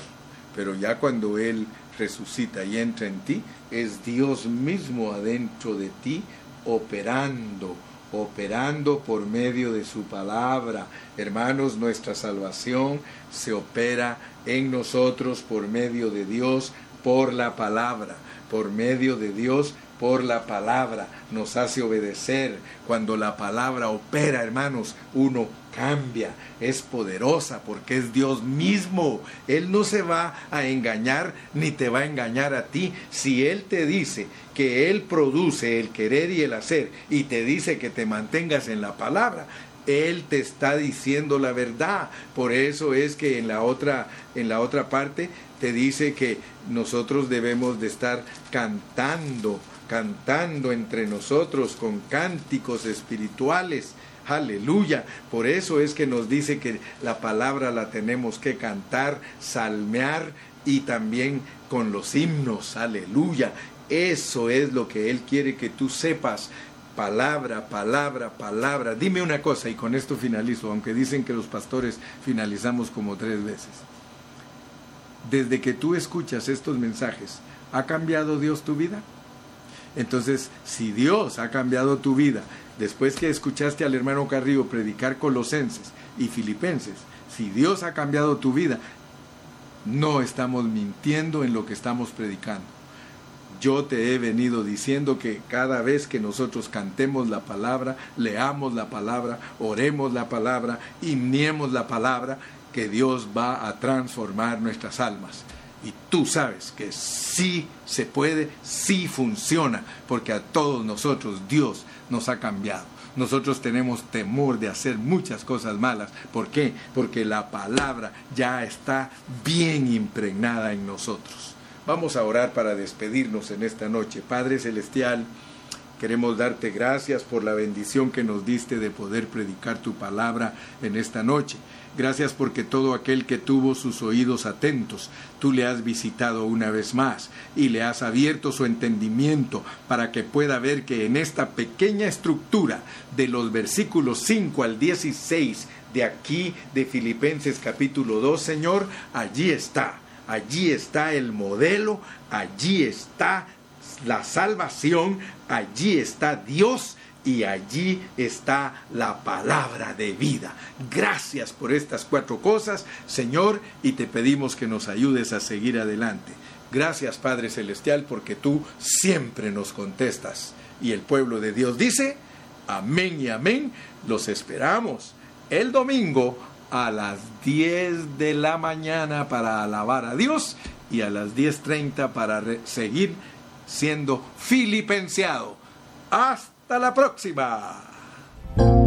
[0.53, 1.65] pero ya cuando Él
[1.97, 6.23] resucita y entra en ti, es Dios mismo adentro de ti
[6.65, 7.73] operando,
[8.11, 10.87] operando por medio de su palabra.
[11.15, 12.99] Hermanos, nuestra salvación
[13.31, 18.17] se opera en nosotros por medio de Dios, por la palabra,
[18.51, 22.57] por medio de Dios por la palabra, nos hace obedecer.
[22.87, 29.21] Cuando la palabra opera, hermanos, uno cambia, es poderosa porque es Dios mismo.
[29.47, 32.93] Él no se va a engañar ni te va a engañar a ti.
[33.09, 37.77] Si Él te dice que Él produce el querer y el hacer y te dice
[37.77, 39.47] que te mantengas en la palabra,
[39.87, 42.09] él te está diciendo la verdad.
[42.33, 45.29] Por eso es que en la otra, en la otra parte
[45.59, 46.39] te dice que
[46.69, 53.93] nosotros debemos de estar cantando cantando entre nosotros con cánticos espirituales.
[54.27, 55.05] Aleluya.
[55.29, 60.31] Por eso es que nos dice que la palabra la tenemos que cantar, salmear
[60.65, 62.75] y también con los himnos.
[62.75, 63.53] Aleluya.
[63.89, 66.49] Eso es lo que Él quiere que tú sepas.
[66.95, 68.95] Palabra, palabra, palabra.
[68.95, 73.43] Dime una cosa y con esto finalizo, aunque dicen que los pastores finalizamos como tres
[73.43, 73.69] veces.
[75.29, 77.39] Desde que tú escuchas estos mensajes,
[77.73, 79.01] ¿ha cambiado Dios tu vida?
[79.95, 82.41] Entonces, si Dios ha cambiado tu vida,
[82.79, 86.95] después que escuchaste al hermano Carrillo predicar Colosenses y Filipenses,
[87.35, 88.79] si Dios ha cambiado tu vida,
[89.85, 92.65] no estamos mintiendo en lo que estamos predicando.
[93.61, 98.89] Yo te he venido diciendo que cada vez que nosotros cantemos la palabra, leamos la
[98.89, 102.37] palabra, oremos la palabra, himniemos la palabra,
[102.73, 105.45] que Dios va a transformar nuestras almas.
[105.85, 112.27] Y tú sabes que sí se puede, sí funciona, porque a todos nosotros Dios nos
[112.27, 112.85] ha cambiado.
[113.15, 116.09] Nosotros tenemos temor de hacer muchas cosas malas.
[116.33, 116.73] ¿Por qué?
[116.93, 119.11] Porque la palabra ya está
[119.45, 121.53] bien impregnada en nosotros.
[121.85, 124.23] Vamos a orar para despedirnos en esta noche.
[124.27, 125.23] Padre Celestial,
[125.99, 130.97] queremos darte gracias por la bendición que nos diste de poder predicar tu palabra en
[130.97, 131.57] esta noche.
[131.97, 136.93] Gracias porque todo aquel que tuvo sus oídos atentos, tú le has visitado una vez
[136.93, 142.07] más y le has abierto su entendimiento para que pueda ver que en esta pequeña
[142.07, 142.81] estructura
[143.15, 149.99] de los versículos 5 al 16 de aquí de Filipenses capítulo 2, Señor, allí está,
[150.27, 153.47] allí está el modelo, allí está
[154.05, 160.53] la salvación, allí está Dios y allí está la palabra de vida.
[160.91, 166.31] Gracias por estas cuatro cosas, Señor, y te pedimos que nos ayudes a seguir adelante.
[166.71, 170.53] Gracias, Padre Celestial, porque tú siempre nos contestas.
[170.81, 172.17] Y el pueblo de Dios dice,
[172.67, 173.71] amén y amén,
[174.07, 175.13] los esperamos
[175.49, 176.37] el domingo
[176.71, 180.57] a las 10 de la mañana para alabar a Dios
[180.91, 183.13] y a las 10.30 para seguir
[183.65, 185.57] siendo filipenciado.
[186.09, 188.84] Hasta hasta la próxima.